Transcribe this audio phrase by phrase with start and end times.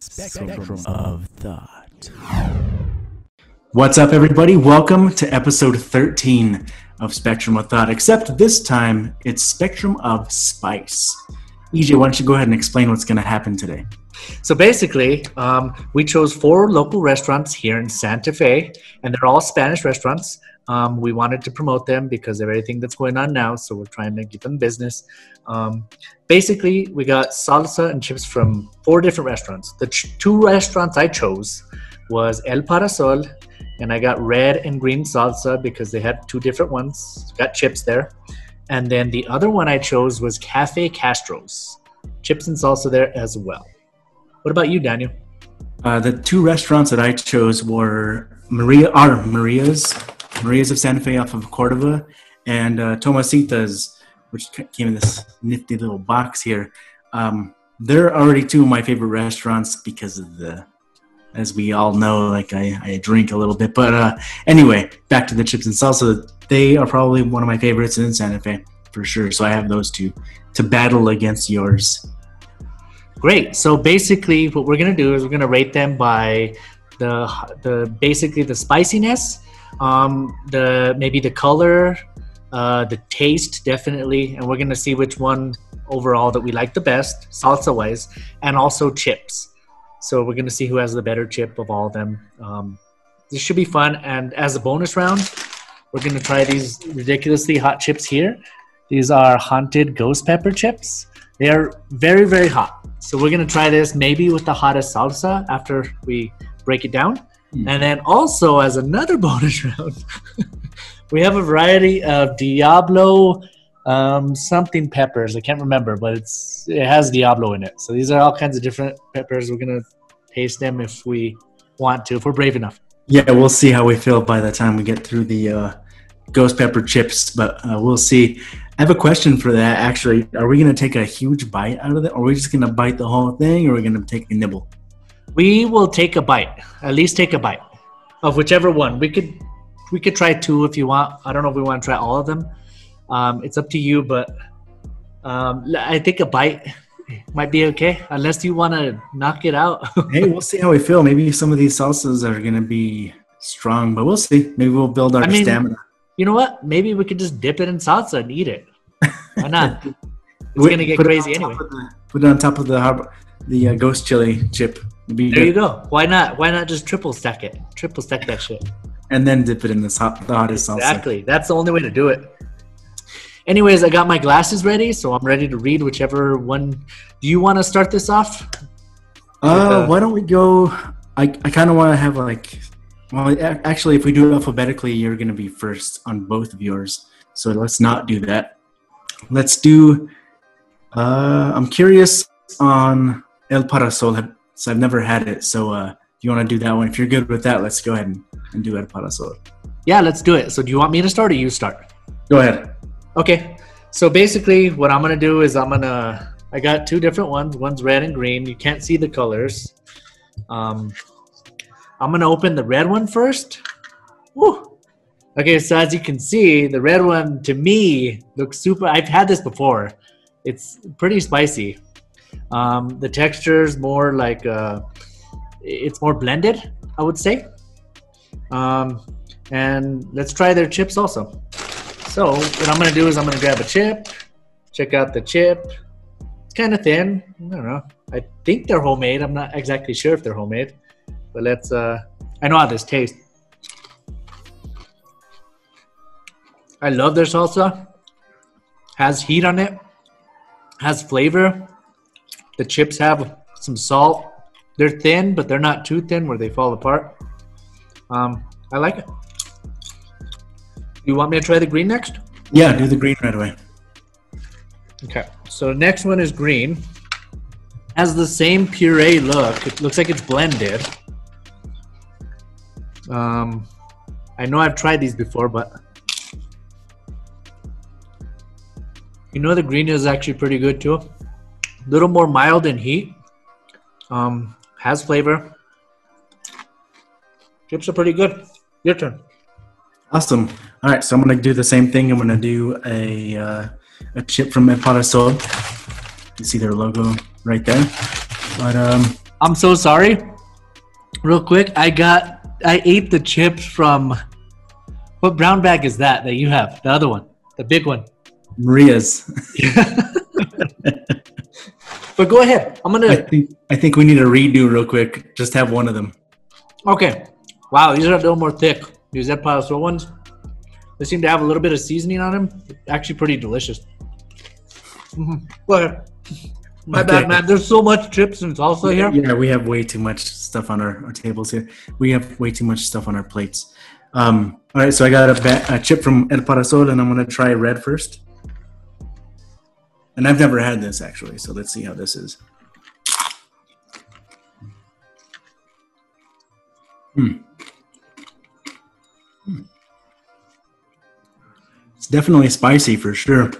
[0.00, 2.10] Spectrum of Thought.
[3.72, 4.56] What's up, everybody?
[4.56, 6.66] Welcome to episode 13
[7.00, 11.16] of Spectrum of Thought, except this time it's Spectrum of Spice.
[11.74, 13.86] EJ, why don't you go ahead and explain what's going to happen today?
[14.42, 18.72] So basically, um, we chose four local restaurants here in Santa Fe,
[19.02, 20.38] and they're all Spanish restaurants.
[20.68, 23.86] Um, we wanted to promote them because of everything that's going on now, so we're
[23.86, 25.04] trying to give them business.
[25.46, 25.88] Um,
[26.26, 29.72] basically, we got salsa and chips from four different restaurants.
[29.72, 31.62] The ch- two restaurants I chose
[32.10, 33.24] was El Parasol,
[33.80, 37.32] and I got red and green salsa because they had two different ones.
[37.38, 38.10] Got chips there,
[38.68, 41.78] and then the other one I chose was Cafe Castro's,
[42.22, 43.66] chips and salsa there as well.
[44.42, 45.10] What about you, Daniel?
[45.82, 49.94] Uh, the two restaurants that I chose were Maria, are Maria's,
[50.42, 52.06] Maria's of Santa Fe off of Cordova,
[52.46, 53.98] and uh, Tomasitas,
[54.30, 56.72] which came in this nifty little box here.
[57.12, 60.66] Um, they're already two of my favorite restaurants because of the,
[61.34, 63.74] as we all know, like I, I drink a little bit.
[63.74, 64.16] But uh,
[64.46, 66.30] anyway, back to the chips and salsa.
[66.48, 69.30] They are probably one of my favorites in Santa Fe for sure.
[69.30, 70.12] So I have those two
[70.54, 72.06] to battle against yours.
[73.20, 73.56] Great.
[73.56, 76.54] So basically, what we're gonna do is we're gonna rate them by
[76.98, 77.26] the
[77.62, 79.40] the basically the spiciness,
[79.80, 81.96] um, the maybe the color,
[82.52, 85.54] uh, the taste definitely, and we're gonna see which one
[85.88, 88.08] overall that we like the best salsa wise,
[88.42, 89.54] and also chips.
[90.00, 92.20] So we're gonna see who has the better chip of all of them.
[92.40, 92.78] Um,
[93.30, 93.96] this should be fun.
[93.96, 95.30] And as a bonus round,
[95.92, 98.38] we're gonna try these ridiculously hot chips here.
[98.88, 101.06] These are haunted ghost pepper chips.
[101.38, 102.86] They are very, very hot.
[103.00, 106.32] So we're gonna try this maybe with the hottest salsa after we
[106.64, 107.20] break it down.
[107.52, 110.04] And then also as another bonus round,
[111.10, 113.42] we have a variety of Diablo
[113.88, 115.34] um, something peppers.
[115.34, 117.80] I can't remember, but it's it has Diablo in it.
[117.80, 119.50] So these are all kinds of different peppers.
[119.50, 119.80] We're gonna
[120.30, 121.36] taste them if we
[121.78, 122.80] want to, if we're brave enough.
[123.06, 125.72] Yeah, we'll see how we feel by the time we get through the uh,
[126.32, 128.42] ghost pepper chips, but uh, we'll see.
[128.78, 129.78] I have a question for that.
[129.78, 132.50] Actually, are we to take a huge bite out of it, or are we just
[132.50, 134.68] to bite the whole thing, or are we to take a nibble?
[135.34, 136.60] We will take a bite.
[136.82, 137.60] At least take a bite
[138.22, 138.98] of whichever one.
[138.98, 139.32] We could
[139.92, 141.14] we could try two if you want.
[141.24, 142.48] I don't know if we want to try all of them.
[143.08, 144.28] Um, it's up to you, but
[145.24, 146.66] um, I think a bite
[147.32, 149.86] might be okay, unless you want to knock it out.
[150.12, 151.02] hey, we'll see how we feel.
[151.02, 154.52] Maybe some of these salsas are going to be strong, but we'll see.
[154.58, 155.76] Maybe we'll build our I mean- stamina.
[156.18, 156.62] you know what?
[156.64, 158.66] Maybe we could just dip it in salsa and eat it.
[159.36, 159.86] Why not?
[159.86, 159.94] It's
[160.56, 161.54] Wait, gonna get crazy anyway.
[161.54, 163.08] the- put it on top of the
[163.46, 164.78] the uh, ghost chili chip.
[165.14, 165.46] Be There good.
[165.46, 165.86] you go.
[165.88, 166.38] Why not?
[166.38, 167.58] Why not just triple stack it?
[167.74, 168.62] Triple stack that shit.
[169.10, 170.76] And then dip it in this hot, the hottest salsa.
[170.78, 171.22] Exactly.
[171.22, 172.20] That's the only way to do it.
[173.46, 176.72] Anyways, I got my glasses ready, so I'm ready to read whichever one.
[177.22, 178.46] Do you want to start this off?
[179.42, 180.68] Uh, Uh, why don't we go?
[181.16, 182.58] I, I kind of want to have like,
[183.10, 186.60] well, actually, if we do it alphabetically, you're going to be first on both of
[186.60, 187.06] yours.
[187.32, 188.58] So let's not do that.
[189.30, 190.10] Let's do.
[190.94, 192.28] Uh, I'm curious
[192.60, 194.12] on El Parasol.
[194.14, 195.44] Have- So I've never had it.
[195.44, 197.80] So uh, if you want to do that one, if you're good with that, let's
[197.80, 198.24] go ahead and,
[198.54, 199.36] and do El Parasol.
[199.86, 200.50] Yeah, let's do it.
[200.50, 201.92] So, do you want me to start or you start?
[202.28, 202.74] Go ahead.
[203.16, 203.56] Okay.
[203.92, 206.34] So basically, what I'm gonna do is I'm gonna.
[206.52, 207.56] I got two different ones.
[207.56, 208.46] One's red and green.
[208.46, 209.74] You can't see the colors.
[210.50, 210.90] Um,
[212.00, 213.62] I'm gonna open the red one first.
[214.34, 214.78] Woo.
[215.38, 218.86] Okay, so as you can see, the red one to me looks super.
[218.86, 219.92] I've had this before.
[220.44, 221.78] It's pretty spicy.
[222.50, 224.80] Um, the texture is more like uh,
[225.60, 227.46] it's more blended, I would say.
[228.50, 229.00] Um,
[229.50, 231.42] and let's try their chips also.
[232.08, 234.08] So what I'm gonna do is I'm gonna grab a chip,
[234.72, 235.64] check out the chip.
[236.46, 237.22] It's kind of thin.
[237.38, 237.82] I don't know.
[238.12, 239.22] I think they're homemade.
[239.22, 240.74] I'm not exactly sure if they're homemade,
[241.32, 241.70] but let's.
[241.70, 241.98] Uh,
[242.40, 243.18] I know how this tastes.
[246.80, 247.88] I love their salsa.
[248.96, 249.78] Has heat on it.
[250.80, 251.68] Has flavor.
[252.58, 254.26] The chips have some salt.
[254.76, 257.16] They're thin, but they're not too thin where they fall apart.
[258.10, 259.06] Um, I like it.
[261.04, 262.18] You want me to try the green next?
[262.52, 263.56] Yeah, do the green right away.
[265.04, 265.26] Okay.
[265.48, 266.76] So next one is green.
[267.96, 269.66] Has the same puree look.
[269.66, 270.86] It looks like it's blended.
[273.08, 273.66] Um,
[274.38, 275.80] I know I've tried these before, but
[279.32, 281.00] you know the green is actually pretty good too.
[281.88, 283.14] Little more mild in heat.
[284.10, 285.54] Um, has flavor.
[287.68, 288.44] Chips are pretty good.
[288.84, 289.20] Your turn.
[290.12, 290.48] Awesome.
[290.82, 292.10] All right, so I'm gonna do the same thing.
[292.10, 293.68] I'm gonna do a uh,
[294.14, 295.32] a chip from El Parasol.
[296.38, 297.14] You see their logo
[297.44, 297.84] right there.
[298.58, 300.18] But um, I'm so sorry.
[301.22, 304.14] Real quick, I got I ate the chips from
[305.20, 306.80] what brown bag is that that you have?
[306.82, 307.26] The other one,
[307.56, 308.04] the big one.
[308.56, 309.24] Maria's.
[312.18, 312.80] But go ahead.
[312.84, 313.14] I'm gonna.
[313.28, 315.34] think I think we need a redo real quick.
[315.36, 316.12] Just have one of them.
[316.86, 317.24] Okay.
[317.70, 318.82] Wow, these are a little more thick.
[319.12, 320.08] These Ed Paso ones.
[320.98, 322.48] They seem to have a little bit of seasoning on them.
[322.88, 323.80] Actually, pretty delicious.
[325.14, 325.48] Mhm.
[325.68, 326.10] Go ahead.
[326.86, 327.08] My Okay.
[327.12, 327.46] bad, man.
[327.46, 329.10] There's so much chips and salsa here.
[329.12, 331.68] Yeah, we have way too much stuff on our, our tables here.
[331.98, 333.74] We have way too much stuff on our plates.
[334.14, 337.08] Um, all right, so I got a, ba- a chip from El Parasol, and I'm
[337.08, 338.20] gonna try red first.
[340.18, 342.38] And I've never had this actually, so let's see how this is.
[347.14, 347.36] Hmm.
[349.44, 349.60] Hmm.
[351.96, 353.52] It's definitely spicy for sure,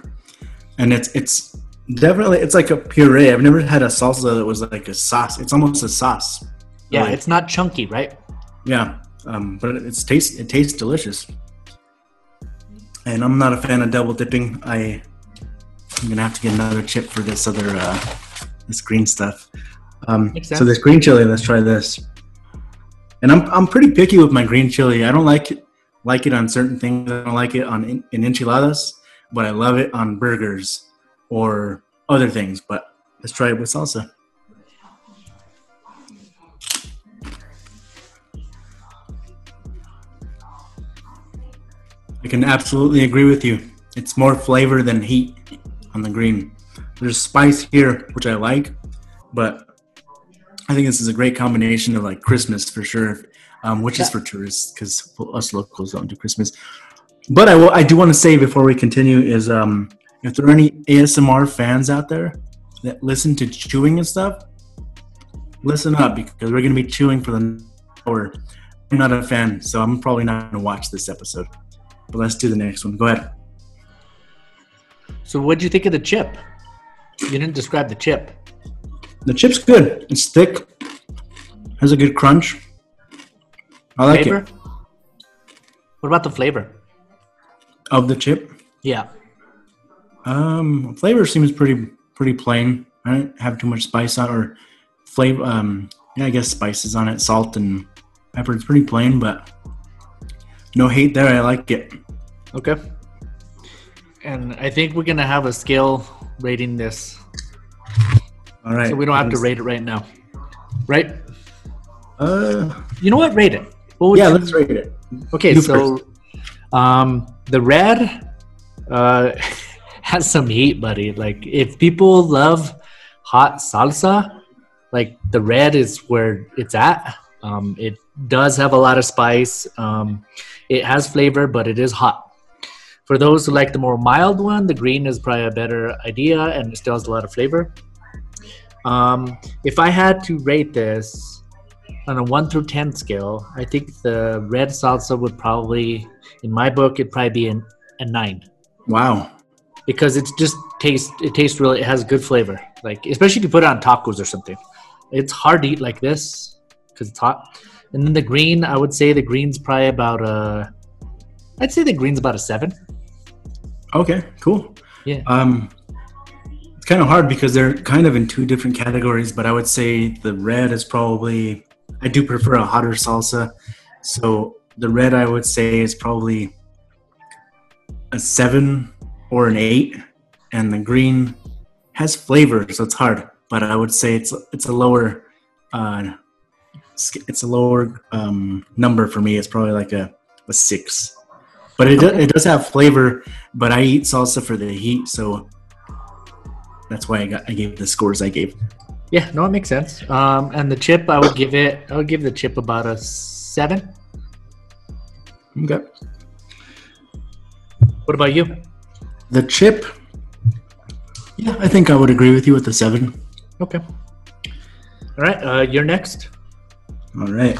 [0.77, 1.57] and it's it's
[1.95, 3.31] definitely it's like a puree.
[3.31, 5.39] I've never had a salsa that was like a sauce.
[5.39, 6.43] It's almost a sauce.
[6.89, 7.13] Yeah, Really.
[7.13, 8.19] it's not chunky, right?
[8.65, 11.25] Yeah, um, but it's taste it tastes delicious.
[13.05, 14.61] And I'm not a fan of double dipping.
[14.65, 15.03] I
[16.01, 18.15] I'm gonna have to get another chip for this other uh,
[18.67, 19.49] this green stuff.
[20.07, 21.99] Um, so this green chili, let's try this.
[23.21, 25.03] And I'm I'm pretty picky with my green chili.
[25.03, 25.65] I don't like it
[26.05, 27.11] like it on certain things.
[27.11, 28.97] I don't like it on in, in enchiladas,
[29.33, 30.89] but I love it on burgers
[31.29, 32.61] or other things.
[32.61, 34.09] But let's try it with salsa.
[42.23, 43.69] I can absolutely agree with you.
[43.95, 45.38] It's more flavor than heat
[45.93, 46.55] on the green.
[46.99, 48.73] There's spice here, which I like,
[49.33, 49.65] but
[50.67, 53.23] I think this is a great combination of like Christmas for sure,
[53.63, 56.51] um, which is for tourists because us locals don't do Christmas.
[57.29, 59.89] But I will, I do want to say before we continue is um,
[60.23, 62.33] if there are any ASMR fans out there
[62.83, 64.43] that listen to chewing and stuff,
[65.63, 67.63] listen up because we're going to be chewing for the
[68.05, 68.33] hour.
[68.91, 71.47] I'm not a fan, so I'm probably not going to watch this episode.
[72.09, 72.97] But let's do the next one.
[72.97, 73.31] Go ahead.
[75.29, 76.35] So, what'd you think of the chip?
[77.21, 78.31] You didn't describe the chip.
[79.27, 80.07] The chip's good.
[80.09, 80.65] It's thick.
[81.79, 82.57] Has a good crunch.
[83.99, 84.37] I like flavor?
[84.37, 84.49] it.
[85.99, 86.71] What about the flavor?
[87.91, 89.09] Of the chip, Yeah.
[90.25, 91.85] um, flavor seems pretty
[92.15, 92.87] pretty plain.
[93.05, 94.57] I don't have too much spice on or
[95.05, 95.43] flavor.
[95.43, 97.85] Um, yeah, I guess spices on it, salt and
[98.33, 98.53] pepper.
[98.55, 99.51] It's pretty plain, but
[100.75, 101.27] no hate there.
[101.27, 101.93] I like it.
[102.55, 102.77] Okay.
[104.23, 106.05] And I think we're gonna have a scale
[106.41, 107.17] rating this,
[108.65, 108.89] All right.
[108.89, 110.05] so we don't have to rate it right now,
[110.87, 111.15] right?
[112.19, 113.33] Uh, You know what?
[113.33, 113.73] Rate it.
[113.97, 114.93] What yeah, you- let's rate it.
[115.33, 115.99] Okay, You so
[116.73, 118.29] um, the red
[118.91, 119.31] uh,
[120.01, 121.13] has some heat, buddy.
[121.13, 122.73] Like if people love
[123.23, 124.41] hot salsa,
[124.91, 127.15] like the red is where it's at.
[127.41, 129.65] Um, it does have a lot of spice.
[129.77, 130.25] Um,
[130.67, 132.28] it has flavor, but it is hot.
[133.09, 136.39] For those who like the more mild one, the green is probably a better idea,
[136.39, 137.73] and it still has a lot of flavor.
[138.85, 139.35] Um,
[139.65, 141.41] if I had to rate this,
[142.07, 146.07] on a one through ten scale, I think the red salsa would probably,
[146.43, 147.65] in my book, it'd probably be an,
[147.99, 148.43] a nine
[148.85, 149.31] Wow.
[149.87, 151.11] because it's just taste.
[151.23, 151.79] It tastes really.
[151.79, 152.61] It has good flavor.
[152.83, 154.57] Like especially if you put it on tacos or something.
[155.11, 157.57] It's hard to eat like this because it's hot.
[157.93, 160.71] And then the green, I would say the green's probably about a.
[161.59, 162.71] I'd say the green's about a seven.
[163.93, 164.23] Okay.
[164.39, 164.75] Cool.
[165.05, 165.21] Yeah.
[165.27, 165.69] Um,
[166.77, 169.67] it's kind of hard because they're kind of in two different categories, but I would
[169.67, 171.65] say the red is probably.
[172.01, 173.51] I do prefer a hotter salsa,
[174.01, 176.55] so the red I would say is probably
[178.11, 178.93] a seven
[179.31, 179.97] or an eight,
[180.53, 181.35] and the green
[181.93, 183.29] has flavor, so it's hard.
[183.49, 185.25] But I would say it's it's a lower,
[185.73, 186.13] uh,
[187.27, 189.37] it's a lower um, number for me.
[189.37, 190.13] It's probably like a,
[190.47, 191.15] a six.
[191.79, 193.23] But it, do, it does have flavor.
[193.53, 195.47] But I eat salsa for the heat, so
[196.89, 198.53] that's why I got I gave the scores I gave.
[199.11, 200.03] Yeah, no, it makes sense.
[200.09, 201.89] Um, and the chip, I would give it.
[201.89, 203.95] I would give the chip about a seven.
[205.63, 205.79] Okay.
[208.03, 208.57] What about you?
[209.31, 209.85] The chip.
[211.37, 213.15] Yeah, I think I would agree with you with the seven.
[213.61, 213.79] Okay.
[213.79, 216.27] All right, uh, you're next.
[217.15, 217.57] All right.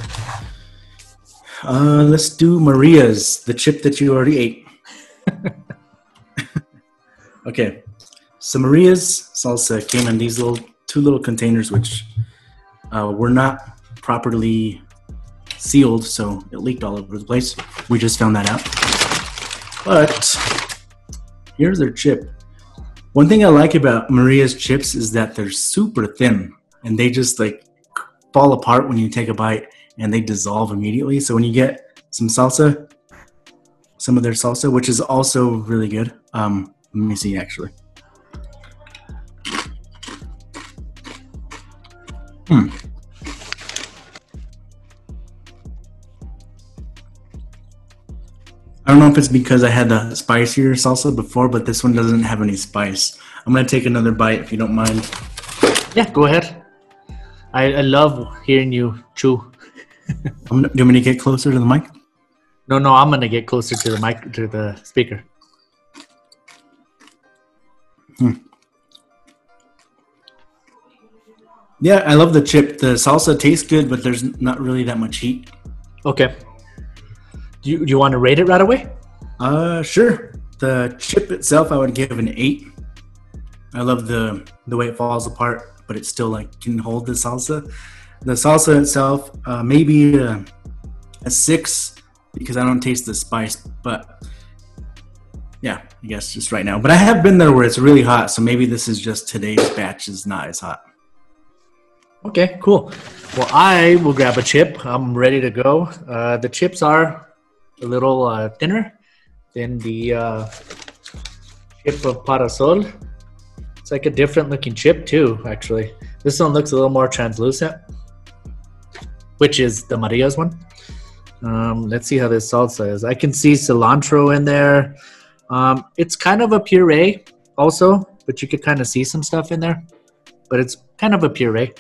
[1.64, 4.68] Uh, let's do Maria's, the chip that you already ate.
[7.46, 7.84] okay.
[8.40, 12.06] So Maria's salsa came in these little two little containers, which
[12.92, 14.82] uh, were not properly
[15.58, 17.56] sealed, so it leaked all over the place.
[17.90, 18.64] We just found that out.
[19.84, 20.36] But
[21.58, 22.30] here's their chip.
[23.12, 26.54] One thing I like about Maria's chips is that they're super thin,
[26.86, 27.66] and they just like
[28.32, 29.68] fall apart when you take a bite
[30.00, 31.20] and they dissolve immediately.
[31.20, 32.92] So when you get some salsa,
[33.98, 36.14] some of their salsa, which is also really good.
[36.34, 37.72] Um, let me see actually.
[42.48, 42.70] Hmm.
[48.86, 51.94] I don't know if it's because I had the spicier salsa before, but this one
[51.94, 53.20] doesn't have any spice.
[53.46, 55.08] I'm gonna take another bite if you don't mind.
[55.96, 56.64] Yeah, go ahead.
[57.54, 59.52] I, I love hearing you chew.
[60.52, 61.84] I'm, do you want me to get closer to the mic?
[62.68, 65.24] No, no, I'm gonna get closer to the mic to the speaker.
[71.82, 72.78] Yeah, I love the chip.
[72.78, 75.50] The salsa tastes good, but there's not really that much heat.
[76.06, 76.36] Okay.
[77.62, 78.92] Do you, do you want to rate it right away?
[79.40, 80.34] Uh, sure.
[80.60, 82.68] The chip itself, I would give an eight.
[83.74, 87.14] I love the the way it falls apart, but it still like can hold the
[87.14, 87.72] salsa.
[88.22, 90.44] The salsa itself, uh, maybe a,
[91.24, 91.96] a six
[92.34, 93.56] because I don't taste the spice.
[93.56, 94.24] But
[95.62, 96.80] yeah, I guess just right now.
[96.80, 99.70] But I have been there where it's really hot, so maybe this is just today's
[99.72, 100.84] batch is not as hot.
[102.26, 102.92] Okay, cool.
[103.38, 104.86] Well, I will grab a chip.
[104.86, 105.84] I'm ready to go.
[106.08, 107.34] Uh, the chips are
[107.82, 109.00] a little uh, thinner
[109.54, 110.48] than the uh,
[111.86, 112.86] chip of Parasol.
[113.78, 115.94] It's like a different looking chip too, actually.
[116.24, 117.76] This one looks a little more translucent,
[119.40, 120.58] which is the Maria's one.
[121.42, 123.04] Um, let's see how this salsa is.
[123.04, 124.96] I can see cilantro in there.
[125.50, 127.24] Um, it's kind of a puree
[127.58, 129.84] also, but you could kind of see some stuff in there.
[130.50, 131.74] But it's kind of a puree.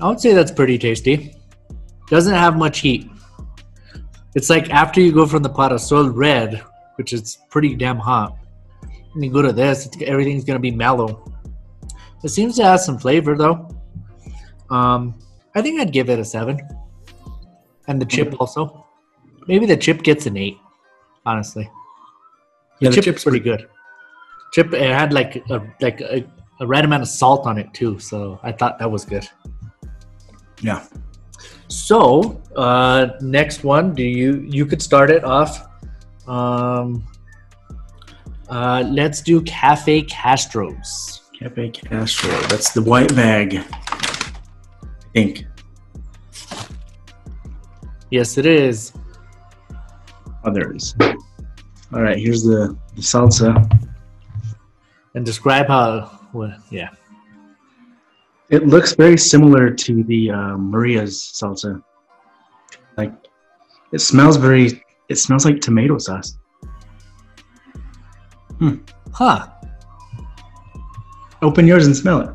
[0.00, 1.34] I would say that's pretty tasty.
[2.08, 3.10] Doesn't have much heat.
[4.34, 6.62] It's like after you go from the Parasol red,
[6.96, 8.38] which is pretty damn hot,
[9.14, 11.24] and you go to this, it's, everything's gonna be mellow.
[12.22, 13.68] It seems to have some flavor though.
[14.70, 15.18] Um,
[15.54, 16.60] I think I'd give it a seven,
[17.88, 18.86] and the chip also.
[19.46, 20.58] Maybe the chip gets an eight.
[21.26, 21.64] Honestly,
[22.78, 23.68] the, Yeah, the chip chip's pretty good.
[24.52, 26.24] Chip it had like a like a,
[26.60, 29.28] a right amount of salt on it too, so I thought that was good.
[30.60, 30.84] Yeah.
[31.68, 35.66] So uh, next one, do you you could start it off?
[36.28, 37.06] Um,
[38.50, 41.22] uh, let's do Cafe Castro's.
[41.38, 42.30] Cafe Castro.
[42.48, 43.56] That's the white bag.
[43.56, 45.46] I think.
[48.10, 48.92] Yes, it is.
[50.44, 50.96] Others.
[51.92, 53.54] All right, here's the, the salsa.
[55.14, 56.20] And describe how.
[56.32, 56.90] Well, yeah.
[58.48, 61.82] It looks very similar to the uh, Maria's salsa.
[62.96, 63.12] Like,
[63.92, 64.84] it smells very.
[65.08, 66.36] It smells like tomato sauce.
[69.12, 69.48] Huh.
[71.42, 72.30] Open yours and smell it.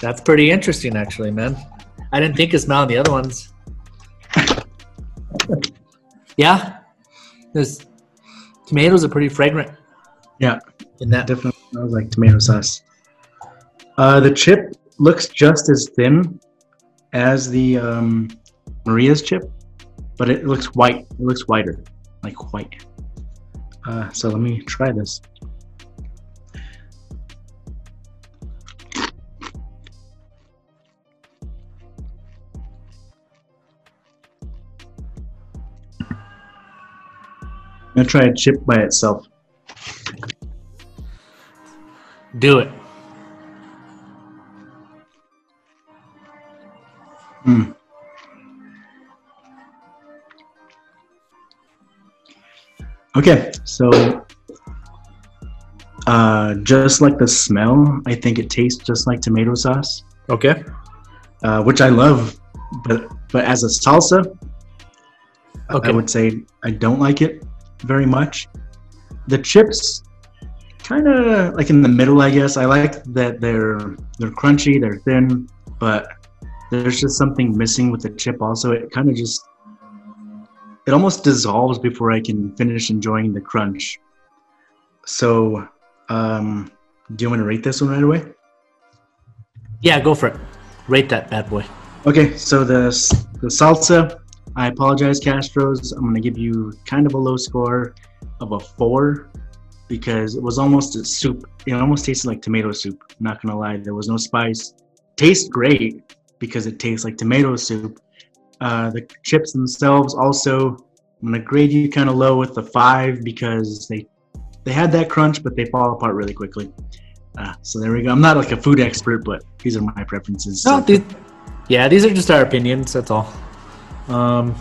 [0.00, 1.56] That's pretty interesting, actually, man.
[2.12, 3.52] I didn't think of smelling the other ones.
[6.36, 6.78] yeah,
[7.54, 7.86] this
[8.66, 9.70] tomatoes are pretty fragrant
[10.40, 10.58] Yeah,
[11.00, 11.26] in that.
[11.26, 12.82] definitely smells like tomato sauce.
[13.98, 16.40] Uh, the chip looks just as thin
[17.12, 18.28] as the um,
[18.86, 19.42] Maria's chip,
[20.16, 21.06] but it looks white.
[21.10, 21.82] It looks whiter,
[22.22, 22.84] like white.
[23.84, 25.20] Uh, so let me try this.
[37.94, 39.26] I'm gonna try a chip by itself.
[42.38, 42.68] Do it.
[47.44, 47.74] Mm.
[53.16, 54.24] Okay, so
[56.06, 60.64] uh, just like the smell, I think it tastes just like tomato sauce, Okay.
[61.42, 62.38] uh, which I love.
[62.84, 64.24] But but as a salsa,
[65.70, 65.88] Okay.
[65.88, 67.44] I would say I don't like it
[67.84, 68.48] very much.
[69.28, 70.02] The chips,
[70.82, 72.56] kind of like in the middle, I guess.
[72.56, 73.78] I like that they're
[74.18, 76.08] they're crunchy, they're thin, but
[76.70, 78.40] there's just something missing with the chip.
[78.40, 79.44] Also, it kind of just
[80.86, 83.98] it almost dissolves before I can finish enjoying the crunch.
[85.06, 85.68] So,
[86.08, 86.70] um,
[87.16, 88.24] do you want to rate this one right away?
[89.80, 90.36] Yeah, go for it.
[90.88, 91.64] Rate that bad boy.
[92.06, 92.84] Okay, so the
[93.40, 94.18] the salsa.
[94.54, 95.92] I apologize, Castros.
[95.96, 97.94] I'm gonna give you kind of a low score
[98.40, 99.30] of a four
[99.88, 101.48] because it was almost a soup.
[101.66, 103.02] It almost tasted like tomato soup.
[103.20, 104.74] Not gonna lie, there was no spice.
[105.16, 108.00] Tastes great because it tastes like tomato soup.
[108.62, 110.76] Uh, the chips themselves also.
[111.20, 114.06] I'm gonna grade you kind of low with the five because they
[114.64, 116.72] they had that crunch, but they fall apart really quickly.
[117.38, 118.10] Uh, so there we go.
[118.10, 120.64] I'm not like a food expert, but these are my preferences.
[120.64, 121.02] No, So- these,
[121.68, 122.92] yeah, these are just our opinions.
[122.92, 123.26] That's all.
[124.08, 124.54] Um,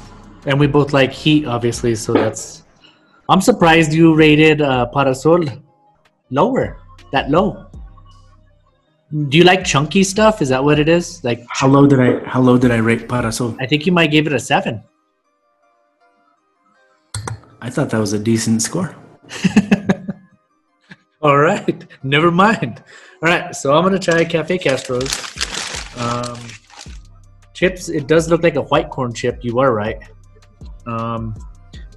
[0.45, 1.93] and we both like heat, obviously.
[1.95, 2.63] So that's.
[3.29, 5.45] I'm surprised you rated uh, Parasol
[6.31, 6.77] lower,
[7.11, 7.67] that low.
[9.11, 10.41] Do you like chunky stuff?
[10.41, 11.21] Is that what it is?
[11.21, 13.57] Like, how low did I how low did I rate Parasol?
[13.59, 14.81] I think you might give it a seven.
[17.61, 18.95] I thought that was a decent score.
[21.21, 22.81] All right, never mind.
[23.21, 25.11] All right, so I'm gonna try Cafe Castro's
[25.97, 26.39] um,
[27.53, 27.89] chips.
[27.89, 29.43] It does look like a white corn chip.
[29.43, 30.01] You are right.
[30.87, 31.35] Um,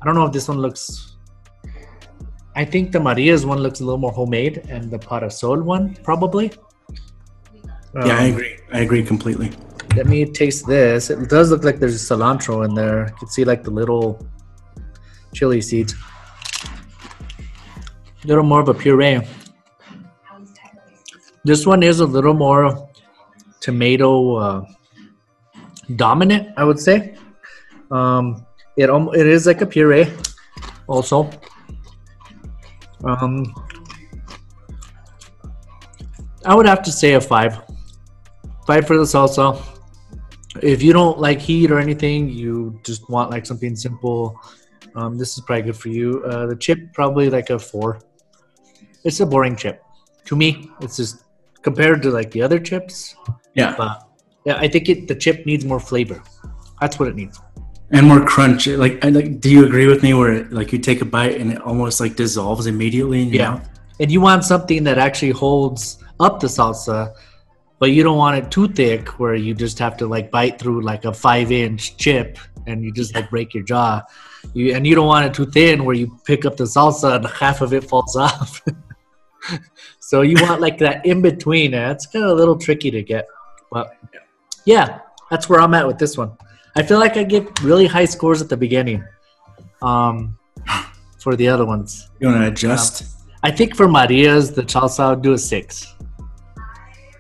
[0.03, 1.17] I don't know if this one looks.
[2.57, 6.53] I think the Maria's one looks a little more homemade, and the Parasol one probably.
[7.97, 8.57] Yeah, I Um, agree.
[8.73, 9.51] I agree completely.
[9.97, 11.11] Let me taste this.
[11.11, 13.07] It does look like there's cilantro in there.
[13.09, 14.27] You can see like the little
[15.33, 15.95] chili seeds.
[18.25, 19.21] A little more of a puree.
[21.45, 22.89] This one is a little more
[23.61, 24.65] tomato uh,
[25.97, 27.17] dominant, I would say.
[27.91, 28.45] Um,
[28.77, 30.11] it al- it is like a puree,
[30.89, 31.31] also.
[33.05, 33.45] Um,
[36.47, 37.61] I would have to say a five.
[38.67, 39.61] Five for the salsa
[40.63, 44.41] if you don't like heat or anything, you just want like something simple.
[44.95, 46.23] Um, this is probably good for you.
[46.25, 47.99] Uh, the chip probably like a four.
[49.05, 49.83] It's a boring chip
[50.27, 50.71] to me.
[50.81, 51.25] It's just
[51.63, 53.17] compared to like the other chips.
[53.55, 54.09] Yeah, But
[54.47, 56.23] yeah, I think it the chip needs more flavor.
[56.81, 57.41] That's what it needs.
[57.91, 58.67] and more crunch.
[58.67, 59.41] Like, I like.
[59.41, 60.15] Do you agree with me?
[60.15, 63.51] Where like you take a bite and it almost like dissolves immediately in your Yeah.
[63.51, 63.69] mouth?
[64.01, 67.13] And you want something that actually holds up the salsa,
[67.79, 70.83] but you don't want it too thick where you just have to like bite through
[70.83, 74.03] like a five inch chip and you just like break your jaw.
[74.53, 77.27] You and you don't want it too thin where you pick up the salsa and
[77.27, 78.63] half of it falls off.
[80.01, 81.75] so you want like that in between.
[81.75, 83.27] and It's kind of a little tricky to get,
[83.71, 83.97] but
[84.65, 86.33] yeah, that's where I'm at with this one.
[86.77, 89.05] I feel like I get really high scores at the beginning.
[89.83, 90.39] Um,
[91.25, 92.11] for the other ones.
[92.21, 93.17] You want to adjust?
[93.43, 95.94] I think for Maria's, the salsa I would do a six,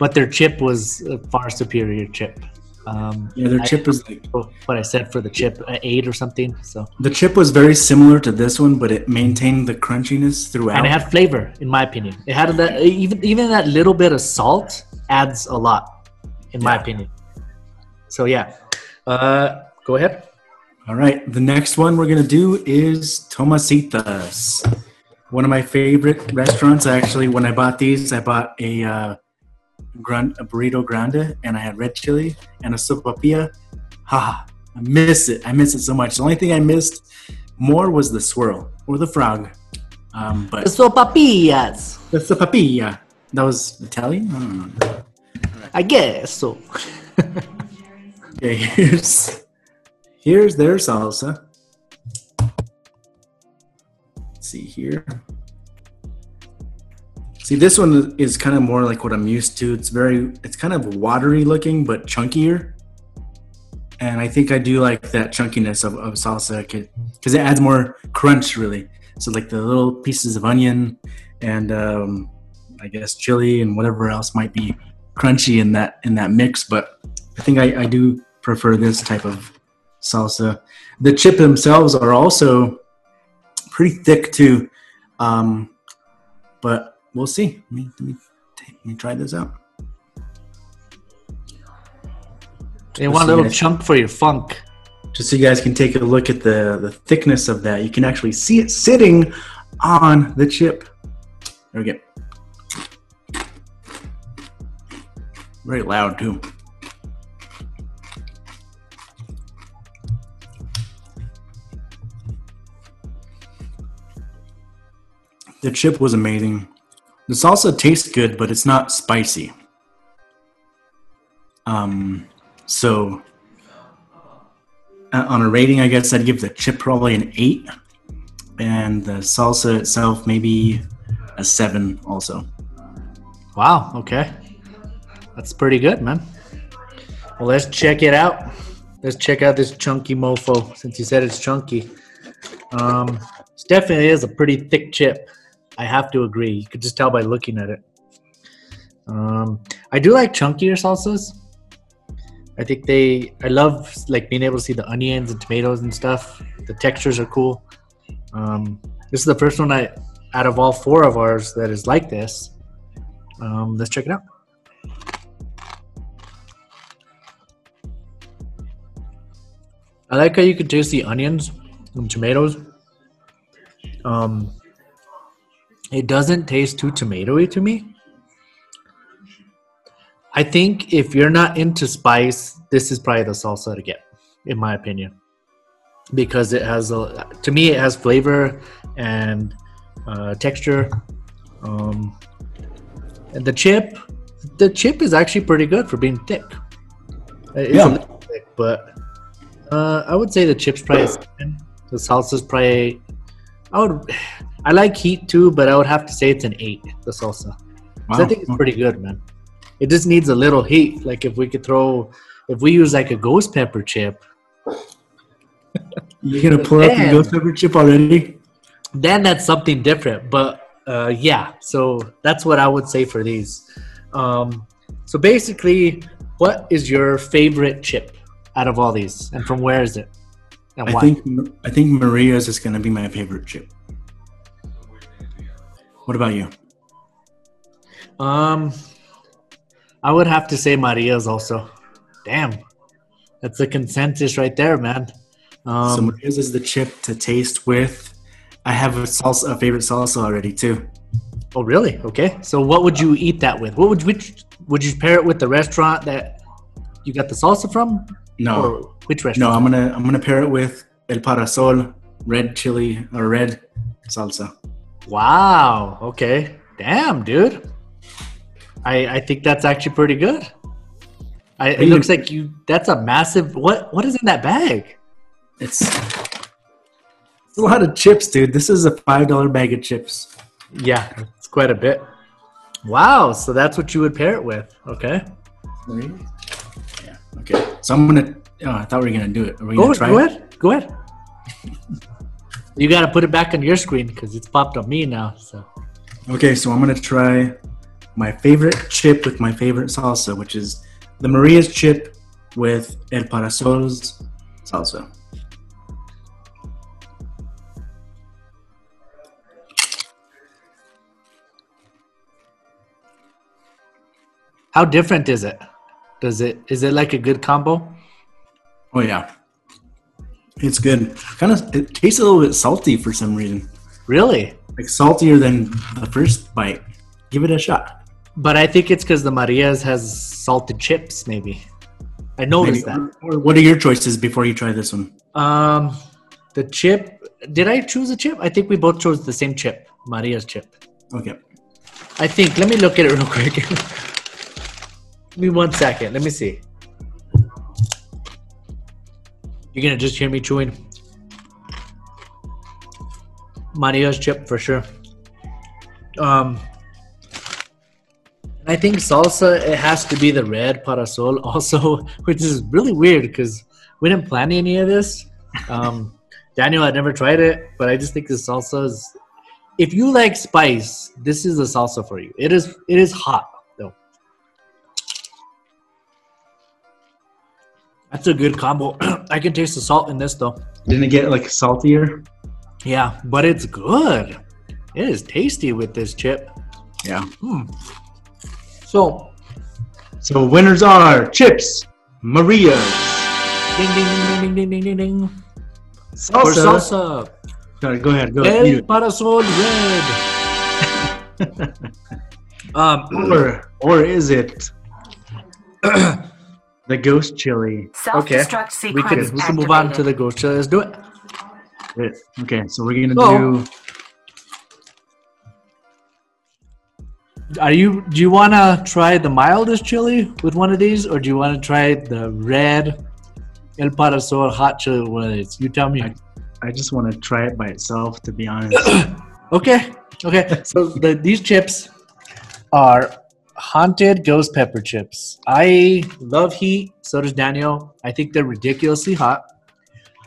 [0.04, 2.38] but their chip was a far superior chip.
[2.86, 4.26] Um, yeah, their chip is like
[4.66, 6.54] what I said for the chip, an eight or something.
[6.62, 10.76] So the chip was very similar to this one, but it maintained the crunchiness throughout.
[10.76, 12.14] and it had flavor, in my opinion.
[12.26, 16.10] It had that even even that little bit of salt adds a lot,
[16.52, 17.08] in my opinion.
[18.08, 18.52] So yeah,
[19.06, 20.28] uh, go ahead.
[20.86, 24.38] All right, the next one we're gonna do is Tomasitas.
[25.30, 26.84] One of my favorite restaurants.
[26.84, 29.16] Actually, when I bought these, I bought a uh,
[30.02, 33.50] gran- a burrito grande, and I had red chili and a sopapilla.
[34.04, 34.46] Ha!
[34.76, 35.46] I miss it.
[35.46, 36.16] I miss it so much.
[36.16, 37.12] The only thing I missed
[37.58, 39.50] more was the swirl or the frog.
[40.12, 42.98] Um, but Sopapillas, the sopapilla.
[43.32, 44.30] That was Italian.
[44.30, 45.04] I don't know.
[45.72, 46.58] I guess so.
[48.36, 49.46] Okay, here's
[50.20, 51.46] here's their salsa.
[54.18, 55.06] Let's see here.
[57.44, 59.74] See, this one is kind of more like what I'm used to.
[59.74, 62.72] It's very, it's kind of watery looking, but chunkier.
[64.00, 66.66] And I think I do like that chunkiness of, of salsa
[67.12, 68.88] because it adds more crunch, really.
[69.18, 70.96] So, like the little pieces of onion
[71.42, 72.30] and um,
[72.80, 74.74] I guess chili and whatever else might be
[75.14, 76.64] crunchy in that in that mix.
[76.64, 76.98] But
[77.38, 79.52] I think I, I do prefer this type of
[80.00, 80.62] salsa.
[81.02, 82.80] The chip themselves are also
[83.70, 84.70] pretty thick too,
[85.18, 85.74] um,
[86.62, 87.62] but we'll see.
[87.70, 88.16] Let me, let me,
[88.68, 89.54] let me try this out.
[92.98, 94.60] You want a little chunk for your funk.
[95.12, 97.82] Just so you guys can take a look at the, the thickness of that.
[97.82, 99.32] You can actually see it sitting
[99.80, 100.88] on the chip.
[101.72, 101.98] There we go.
[105.64, 106.40] Very loud too.
[115.62, 116.68] The chip was amazing.
[117.28, 119.52] The salsa tastes good, but it's not spicy.
[121.66, 122.28] Um,
[122.66, 123.22] so
[125.12, 127.66] uh, on a rating, I guess I'd give the chip probably an eight,
[128.58, 130.82] and the salsa itself maybe
[131.38, 131.98] a seven.
[132.04, 132.46] Also,
[133.56, 133.92] Wow.
[133.94, 134.32] Okay.
[135.36, 136.22] That's pretty good, man.
[137.38, 138.52] Well, let's check it out.
[139.02, 141.90] Let's check out this chunky mofo since you said it's chunky.
[142.72, 145.28] Um, it definitely is a pretty thick chip.
[145.78, 146.50] I have to agree.
[146.50, 147.82] You could just tell by looking at it.
[149.06, 149.60] Um,
[149.92, 151.36] I do like chunkier salsas.
[152.58, 153.34] I think they.
[153.42, 156.42] I love like being able to see the onions and tomatoes and stuff.
[156.66, 157.62] The textures are cool.
[158.32, 159.94] Um, this is the first one I
[160.34, 162.50] out of all four of ours that is like this.
[163.40, 164.22] Um, let's check it out.
[170.10, 171.50] I like how you can taste the onions
[171.94, 172.56] and tomatoes.
[174.04, 174.52] Um,
[175.94, 177.94] it doesn't taste too tomatoey to me.
[180.34, 184.00] I think if you're not into spice, this is probably the salsa to get,
[184.46, 185.14] in my opinion,
[186.14, 187.28] because it has a.
[187.42, 188.60] To me, it has flavor
[188.96, 189.54] and
[190.08, 190.90] uh, texture.
[191.62, 192.18] Um,
[193.32, 193.96] and the chip,
[194.58, 196.42] the chip is actually pretty good for being thick.
[197.54, 197.96] It's Yeah.
[198.28, 198.98] thick, but
[199.70, 201.06] uh, I would say the chips probably.
[201.90, 203.00] The salsa's probably.
[203.72, 204.10] I would.
[204.66, 206.82] I like heat too, but I would have to say it's an eight.
[207.04, 207.56] The salsa.
[208.08, 209.20] 'Cause I think it's pretty good, man.
[209.80, 211.04] It just needs a little heat.
[211.04, 212.10] Like if we could throw,
[212.48, 214.22] if we use like a ghost pepper chip,
[216.22, 218.38] You're gonna pull up your ghost pepper chip already?
[218.94, 220.30] then that's something different.
[220.30, 223.68] But uh, yeah, so that's what I would say for these.
[224.12, 224.66] Um,
[225.04, 226.02] so basically,
[226.38, 228.16] what is your favorite chip
[228.56, 230.08] out of all these, and from where is it?
[230.76, 231.18] And I think
[231.64, 233.72] I think Maria's is gonna be my favorite chip.
[236.04, 236.48] What about you?
[238.18, 238.72] Um,
[240.02, 241.70] I would have to say Maria's also.
[242.24, 242.58] Damn,
[243.42, 245.08] that's a consensus right there, man.
[245.66, 248.12] Um, so Maria's is the chip to taste with.
[248.66, 250.86] I have a salsa, a favorite salsa already too.
[251.56, 251.98] Oh, really?
[251.98, 252.38] Okay.
[252.42, 253.76] So, what would you eat that with?
[253.76, 256.40] What would which would you pair it with the restaurant that
[257.04, 258.04] you got the salsa from?
[258.38, 259.50] No, Or which restaurant?
[259.52, 259.56] no.
[259.56, 261.94] I'm gonna I'm gonna pair it with El Parasol
[262.26, 263.60] red chili or red
[264.08, 264.56] salsa.
[265.08, 265.98] Wow.
[266.00, 266.56] Okay.
[266.78, 267.70] Damn, dude.
[268.84, 270.46] I I think that's actually pretty good.
[271.58, 272.52] I, it looks like you.
[272.66, 273.54] That's a massive.
[273.54, 274.96] What what is in that bag?
[275.60, 278.52] It's, it's a lot of chips, dude.
[278.52, 280.36] This is a five dollar bag of chips.
[280.72, 282.02] Yeah, it's quite a bit.
[282.84, 283.32] Wow.
[283.32, 284.74] So that's what you would pair it with.
[284.86, 285.24] Okay.
[285.88, 287.16] Yeah.
[287.38, 287.76] Okay.
[287.82, 288.34] So I'm gonna.
[288.64, 289.60] Oh, I thought we were gonna do it.
[289.60, 290.26] Are we Go, gonna try go it?
[290.26, 290.58] ahead.
[290.58, 290.94] Go ahead.
[292.76, 295.34] you got to put it back on your screen because it's popped on me now.
[295.36, 295.64] So.
[296.28, 297.54] Okay, so I'm gonna try
[298.16, 300.84] my favorite chip with my favorite salsa, which is
[301.20, 302.16] the Maria's chip
[302.56, 304.22] with El Parasol's
[304.64, 305.10] salsa.
[314.70, 315.58] How different is it?
[316.20, 317.94] Does it is it like a good combo?
[318.92, 319.30] Oh yeah,
[320.60, 321.16] it's good.
[321.38, 323.68] Kind of, it tastes a little bit salty for some reason,
[324.06, 324.54] Really?
[324.76, 326.82] like saltier than the first bite.
[327.30, 328.00] Give it a shot.
[328.36, 330.02] But I think it's because the Maria's has
[330.44, 331.26] salted chips.
[331.28, 331.62] Maybe
[332.38, 332.50] I Maybe.
[332.50, 332.98] noticed that.
[333.22, 335.12] Or what are your choices before you try this one?
[335.36, 335.96] Um,
[336.54, 337.22] the chip.
[337.52, 338.38] Did I choose a chip?
[338.40, 340.74] I think we both chose the same chip, Maria's chip.
[341.14, 341.34] Okay.
[342.18, 342.58] I think.
[342.58, 343.54] Let me look at it real quick.
[345.30, 346.12] Give me one second.
[346.14, 346.60] Let me see.
[349.74, 350.72] You're gonna just hear me chewing.
[353.74, 354.84] Maria's chip for sure.
[356.18, 356.60] Um,
[358.66, 363.22] I think salsa it has to be the red parasol also, which is really weird
[363.22, 363.64] because
[364.00, 365.26] we didn't plan any of this.
[365.68, 366.18] Um,
[366.56, 369.16] Daniel had never tried it, but I just think the salsa is.
[369.76, 372.32] If you like spice, this is the salsa for you.
[372.38, 372.76] It is.
[372.88, 373.50] It is hot
[378.14, 378.96] That's a good combo.
[379.30, 380.54] I can taste the salt in this though.
[380.86, 382.22] Didn't it get like saltier?
[382.84, 384.38] Yeah, but it's good.
[384.94, 386.48] It is tasty with this chip.
[387.04, 387.24] Yeah.
[387.42, 387.62] Hmm.
[388.86, 389.32] So,
[390.20, 391.86] So winners are chips,
[392.22, 392.78] Maria's,
[393.76, 395.30] ding ding ding ding ding ding ding ding.
[396.14, 396.78] salsa.
[396.78, 397.28] Salsa,
[397.80, 398.32] Sorry, go ahead.
[398.32, 398.86] Go El ahead.
[398.86, 400.04] Parasol Red.
[402.76, 403.08] um.
[403.32, 404.70] Or or is it
[406.88, 407.88] the ghost chili?
[407.94, 410.38] Self-destruct we can we can move on to the ghost.
[410.38, 410.56] Chili.
[410.56, 410.94] Let's do it.
[411.96, 413.62] It- Okay, so we're gonna Oh.
[413.62, 413.64] do.
[417.60, 418.02] Are you?
[418.08, 421.36] Do you want to try the mildest chili with one of these, or do you
[421.36, 423.06] want to try the red
[423.78, 425.60] El Parasol hot chili with one of these?
[425.60, 426.02] You tell me.
[426.02, 426.14] I-
[426.62, 428.76] I just want to try it by itself, to be honest.
[429.52, 429.92] Okay.
[430.24, 430.62] Okay.
[430.64, 431.90] So the, these chips
[432.72, 433.14] are
[433.56, 435.38] haunted ghost pepper chips.
[435.46, 436.92] I love heat.
[437.02, 437.94] So does Daniel.
[438.04, 439.44] I think they're ridiculously hot.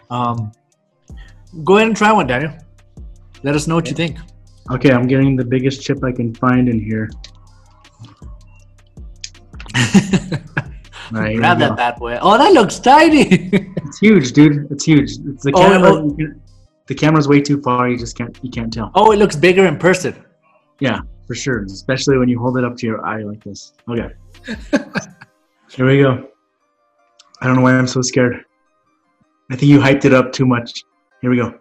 [0.09, 0.51] Um,
[1.63, 2.53] go ahead and try one, Daniel.
[3.43, 4.17] Let us know what you think.
[4.71, 7.09] Okay, I'm getting the biggest chip I can find in here.
[11.13, 12.17] All right, Grab that bad boy.
[12.21, 13.49] Oh, that looks tiny.
[13.87, 14.69] It's huge, dude.
[14.69, 15.11] It's huge.
[15.25, 15.89] It's the Oh, camera.
[15.93, 16.13] oh.
[16.13, 16.41] can-
[16.87, 17.87] the camera's way too far.
[17.89, 18.91] You just can't you can't tell.
[18.95, 20.13] Oh, it looks bigger in person.
[20.81, 21.63] Yeah, for sure.
[21.63, 23.73] Especially when you hold it up to your eye like this.
[23.89, 24.09] Okay.
[25.69, 26.29] Here we go.
[27.41, 28.43] I don't know why I'm so scared.
[29.51, 30.83] I think you hyped it up too much.
[31.21, 31.53] Here we go.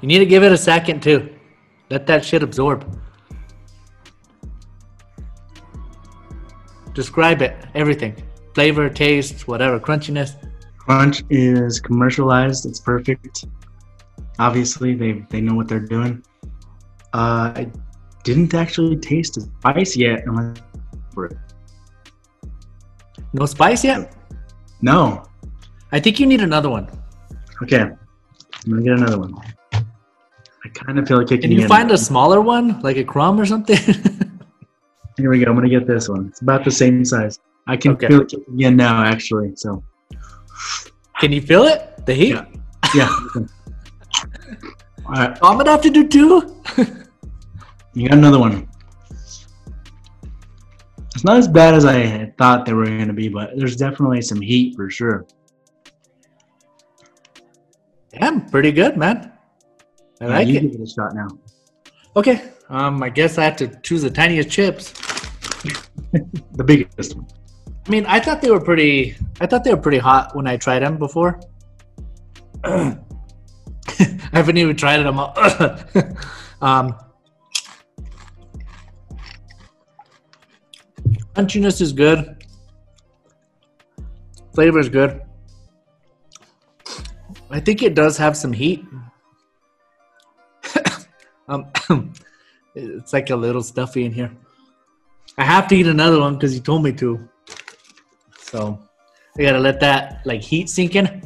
[0.00, 1.34] You need to give it a second too.
[1.90, 2.86] Let that shit absorb.
[6.94, 7.56] Describe it.
[7.74, 8.14] Everything.
[8.54, 9.80] Flavor, taste, whatever.
[9.80, 10.36] Crunchiness.
[10.76, 12.66] Crunch is commercialized.
[12.66, 13.46] It's perfect.
[14.38, 16.24] Obviously, they they know what they're doing.
[17.18, 17.66] Uh, I
[18.22, 20.18] didn't actually taste the spice yet.
[20.26, 20.62] unless-
[21.12, 21.36] for it.
[23.32, 24.14] No spice yet?
[24.80, 25.24] No.
[25.90, 26.86] I think you need another one.
[27.62, 27.80] Okay.
[27.80, 29.34] I'm gonna get another one.
[30.64, 33.40] I kind of feel like kicking Can you find a smaller one, like a crumb
[33.40, 33.78] or something?
[35.16, 35.46] Here we go.
[35.50, 36.26] I'm gonna get this one.
[36.28, 37.40] It's about the same size.
[37.66, 38.06] I can Okay.
[38.08, 39.56] feel it kicking in now, actually.
[39.56, 39.82] So
[41.20, 41.80] Can you feel it?
[42.06, 42.36] The heat?
[42.36, 42.46] Yeah.
[42.94, 43.10] yeah.
[45.08, 46.62] All right, I'm gonna have to do two.
[47.98, 48.68] you got another one.
[51.14, 54.40] It's not as bad as I thought they were gonna be, but there's definitely some
[54.40, 55.26] heat for sure.
[58.12, 59.32] Damn, pretty good, man.
[60.20, 60.62] I Yeah, like you it.
[60.62, 61.28] give it a shot now.
[62.16, 62.52] Okay.
[62.70, 64.94] Um, I guess I have to choose the tiniest chips.
[66.52, 67.26] The biggest one.
[67.86, 69.14] I mean, I thought they were pretty.
[69.40, 71.38] I thought they were pretty hot when I tried them before.
[72.64, 72.96] I
[74.32, 75.18] haven't even tried them.
[75.18, 75.34] all.
[76.62, 76.94] um,
[81.38, 82.44] crunchiness is good.
[84.54, 85.22] Flavor is good.
[87.50, 88.84] I think it does have some heat.
[91.48, 91.70] um,
[92.74, 94.32] it's like a little stuffy in here.
[95.38, 97.28] I have to eat another one because you told me to.
[98.40, 98.80] So
[99.38, 101.22] I gotta let that like heat sink in.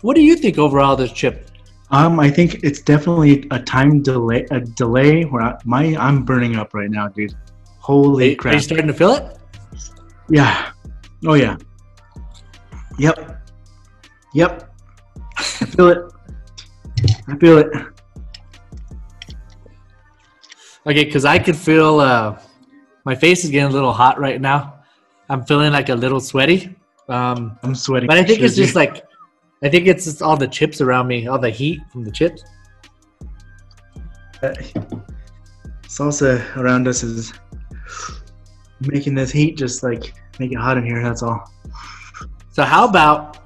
[0.00, 1.50] What do you think overall of this chip?
[1.90, 4.46] Um, I think it's definitely a time delay.
[4.50, 7.34] A delay where I, my I'm burning up right now, dude.
[7.78, 9.38] Holy Are, are you starting to feel it?
[10.28, 10.72] Yeah.
[11.26, 11.56] Oh yeah.
[12.98, 13.40] Yep.
[14.34, 14.74] Yep.
[15.38, 16.12] I feel it.
[17.28, 17.68] I feel it.
[20.86, 22.38] Okay, because I could feel uh,
[23.04, 24.80] my face is getting a little hot right now.
[25.28, 26.76] I'm feeling like a little sweaty.
[27.08, 28.06] Um, I'm sweating.
[28.06, 29.04] but I think it's Sure, just like,
[29.62, 32.44] I think it's just all the chips around me, all the heat from the chips.
[34.42, 34.74] dude.
[35.84, 37.32] salsa around us is
[38.80, 41.02] making this heat just like make it hot in here.
[41.02, 41.50] That's all.
[42.52, 43.38] So how about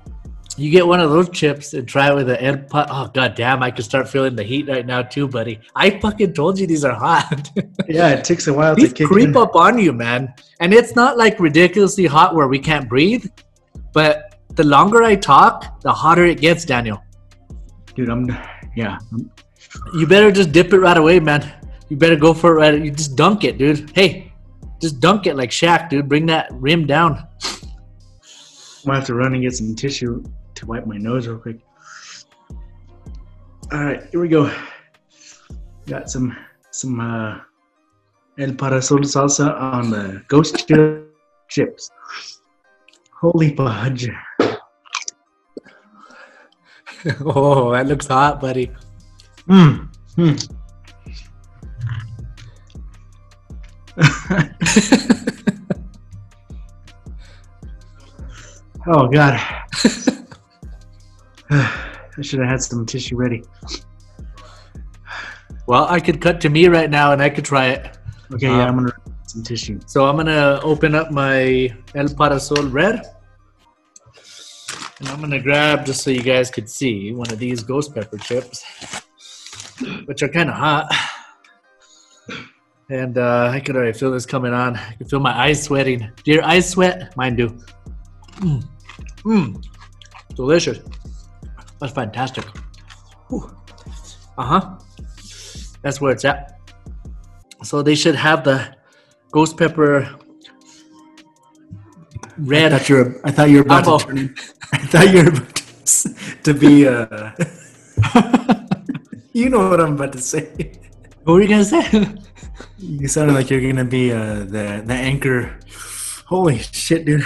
[0.56, 2.88] you get one of those chips and try it with an egg pot?
[2.90, 5.60] Oh god damn, I can start feeling the heat right now too, buddy.
[5.76, 7.50] I fucking told you these are hot.
[7.88, 9.36] Yeah, it takes a while these to creep in.
[9.36, 10.32] up on you, man.
[10.60, 13.26] And it's not like ridiculously hot where we can't breathe,
[13.92, 17.02] but the longer I talk, the hotter it gets, Daniel.
[17.94, 18.26] Dude, I'm.
[18.76, 18.98] Yeah.
[19.12, 19.30] I'm,
[19.94, 21.52] You better just dip it right away, man.
[21.88, 22.84] You better go for it right.
[22.84, 23.90] You just dunk it, dude.
[23.94, 24.32] Hey,
[24.80, 26.08] just dunk it like Shaq, dude.
[26.08, 27.26] Bring that rim down.
[27.42, 31.58] I'm gonna have to run and get some tissue to wipe my nose real quick.
[33.72, 34.52] All right, here we go.
[35.86, 36.36] Got some
[36.70, 37.40] some uh,
[38.38, 40.66] El Parasol salsa on the ghost
[41.48, 41.90] chips.
[43.20, 44.09] Holy fudge!
[47.20, 48.70] oh, that looks hot, buddy.
[49.46, 49.88] Mm.
[50.16, 50.56] Mm.
[58.87, 59.38] oh God!
[61.50, 63.44] I should have had some tissue ready.
[65.66, 67.98] Well, I could cut to me right now and I could try it.
[68.33, 68.94] Okay, yeah, I'm gonna
[69.86, 73.02] So I'm gonna open up my El Parasol Red.
[74.98, 78.18] And I'm gonna grab, just so you guys could see, one of these ghost pepper
[78.18, 78.64] chips,
[80.06, 80.92] which are kind of hot.
[82.90, 84.76] And uh, I could already feel this coming on.
[84.76, 86.10] I can feel my eyes sweating.
[86.24, 87.16] Do your eyes sweat?
[87.16, 87.48] Mine do.
[88.40, 88.64] Mmm.
[89.22, 89.64] Mmm.
[90.34, 90.80] Delicious.
[91.80, 92.44] That's fantastic.
[93.30, 93.38] Uh
[94.36, 94.78] huh.
[95.82, 96.58] That's where it's at.
[97.62, 98.74] So they should have the
[99.30, 100.02] ghost pepper
[102.22, 102.72] I red.
[102.72, 103.20] thought you were.
[103.24, 103.98] I thought you were about Apple.
[104.00, 104.18] to turn.
[104.18, 104.34] in-
[104.72, 106.14] I thought you were about to,
[106.44, 106.86] to be.
[106.88, 107.30] Uh,
[109.32, 110.72] you know what I'm about to say.
[111.24, 111.84] What were you gonna say?
[112.78, 115.58] You sounded like you're gonna be uh, the the anchor.
[116.26, 117.24] Holy shit, dude!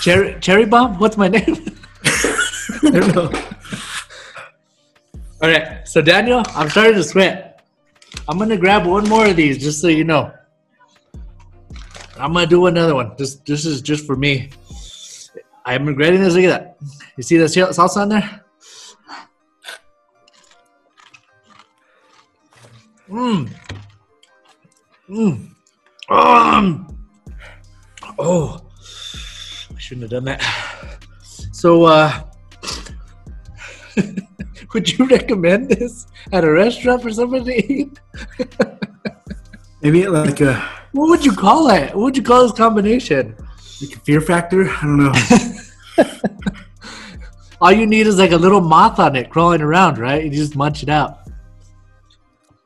[0.00, 0.98] Cherry Cherry Bomb?
[0.98, 1.56] What's my name?
[2.84, 3.30] I don't know.
[5.42, 5.86] All right.
[5.86, 7.62] So Daniel, I'm starting to sweat.
[8.28, 10.32] I'm gonna grab one more of these just so you know.
[12.16, 13.12] I'm gonna do another one.
[13.18, 14.50] This this is just for me.
[15.64, 16.34] I'm regretting this.
[16.34, 16.78] Look at that.
[17.16, 18.44] You see the sal- salsa on there?
[23.08, 23.50] Mmm.
[25.08, 25.48] Mmm.
[26.08, 26.98] Um.
[28.18, 28.60] Oh.
[29.74, 30.42] I shouldn't have done that.
[31.52, 32.22] So, uh,
[34.74, 38.00] would you recommend this at a restaurant for somebody to eat?
[39.82, 40.62] Maybe like a,
[40.94, 41.92] What would you call it?
[41.92, 43.34] What would you call this combination?
[43.82, 44.70] like fear factor.
[44.70, 45.12] I don't know.
[47.60, 50.22] All you need is like a little moth on it crawling around, right?
[50.22, 51.18] You just munch it out.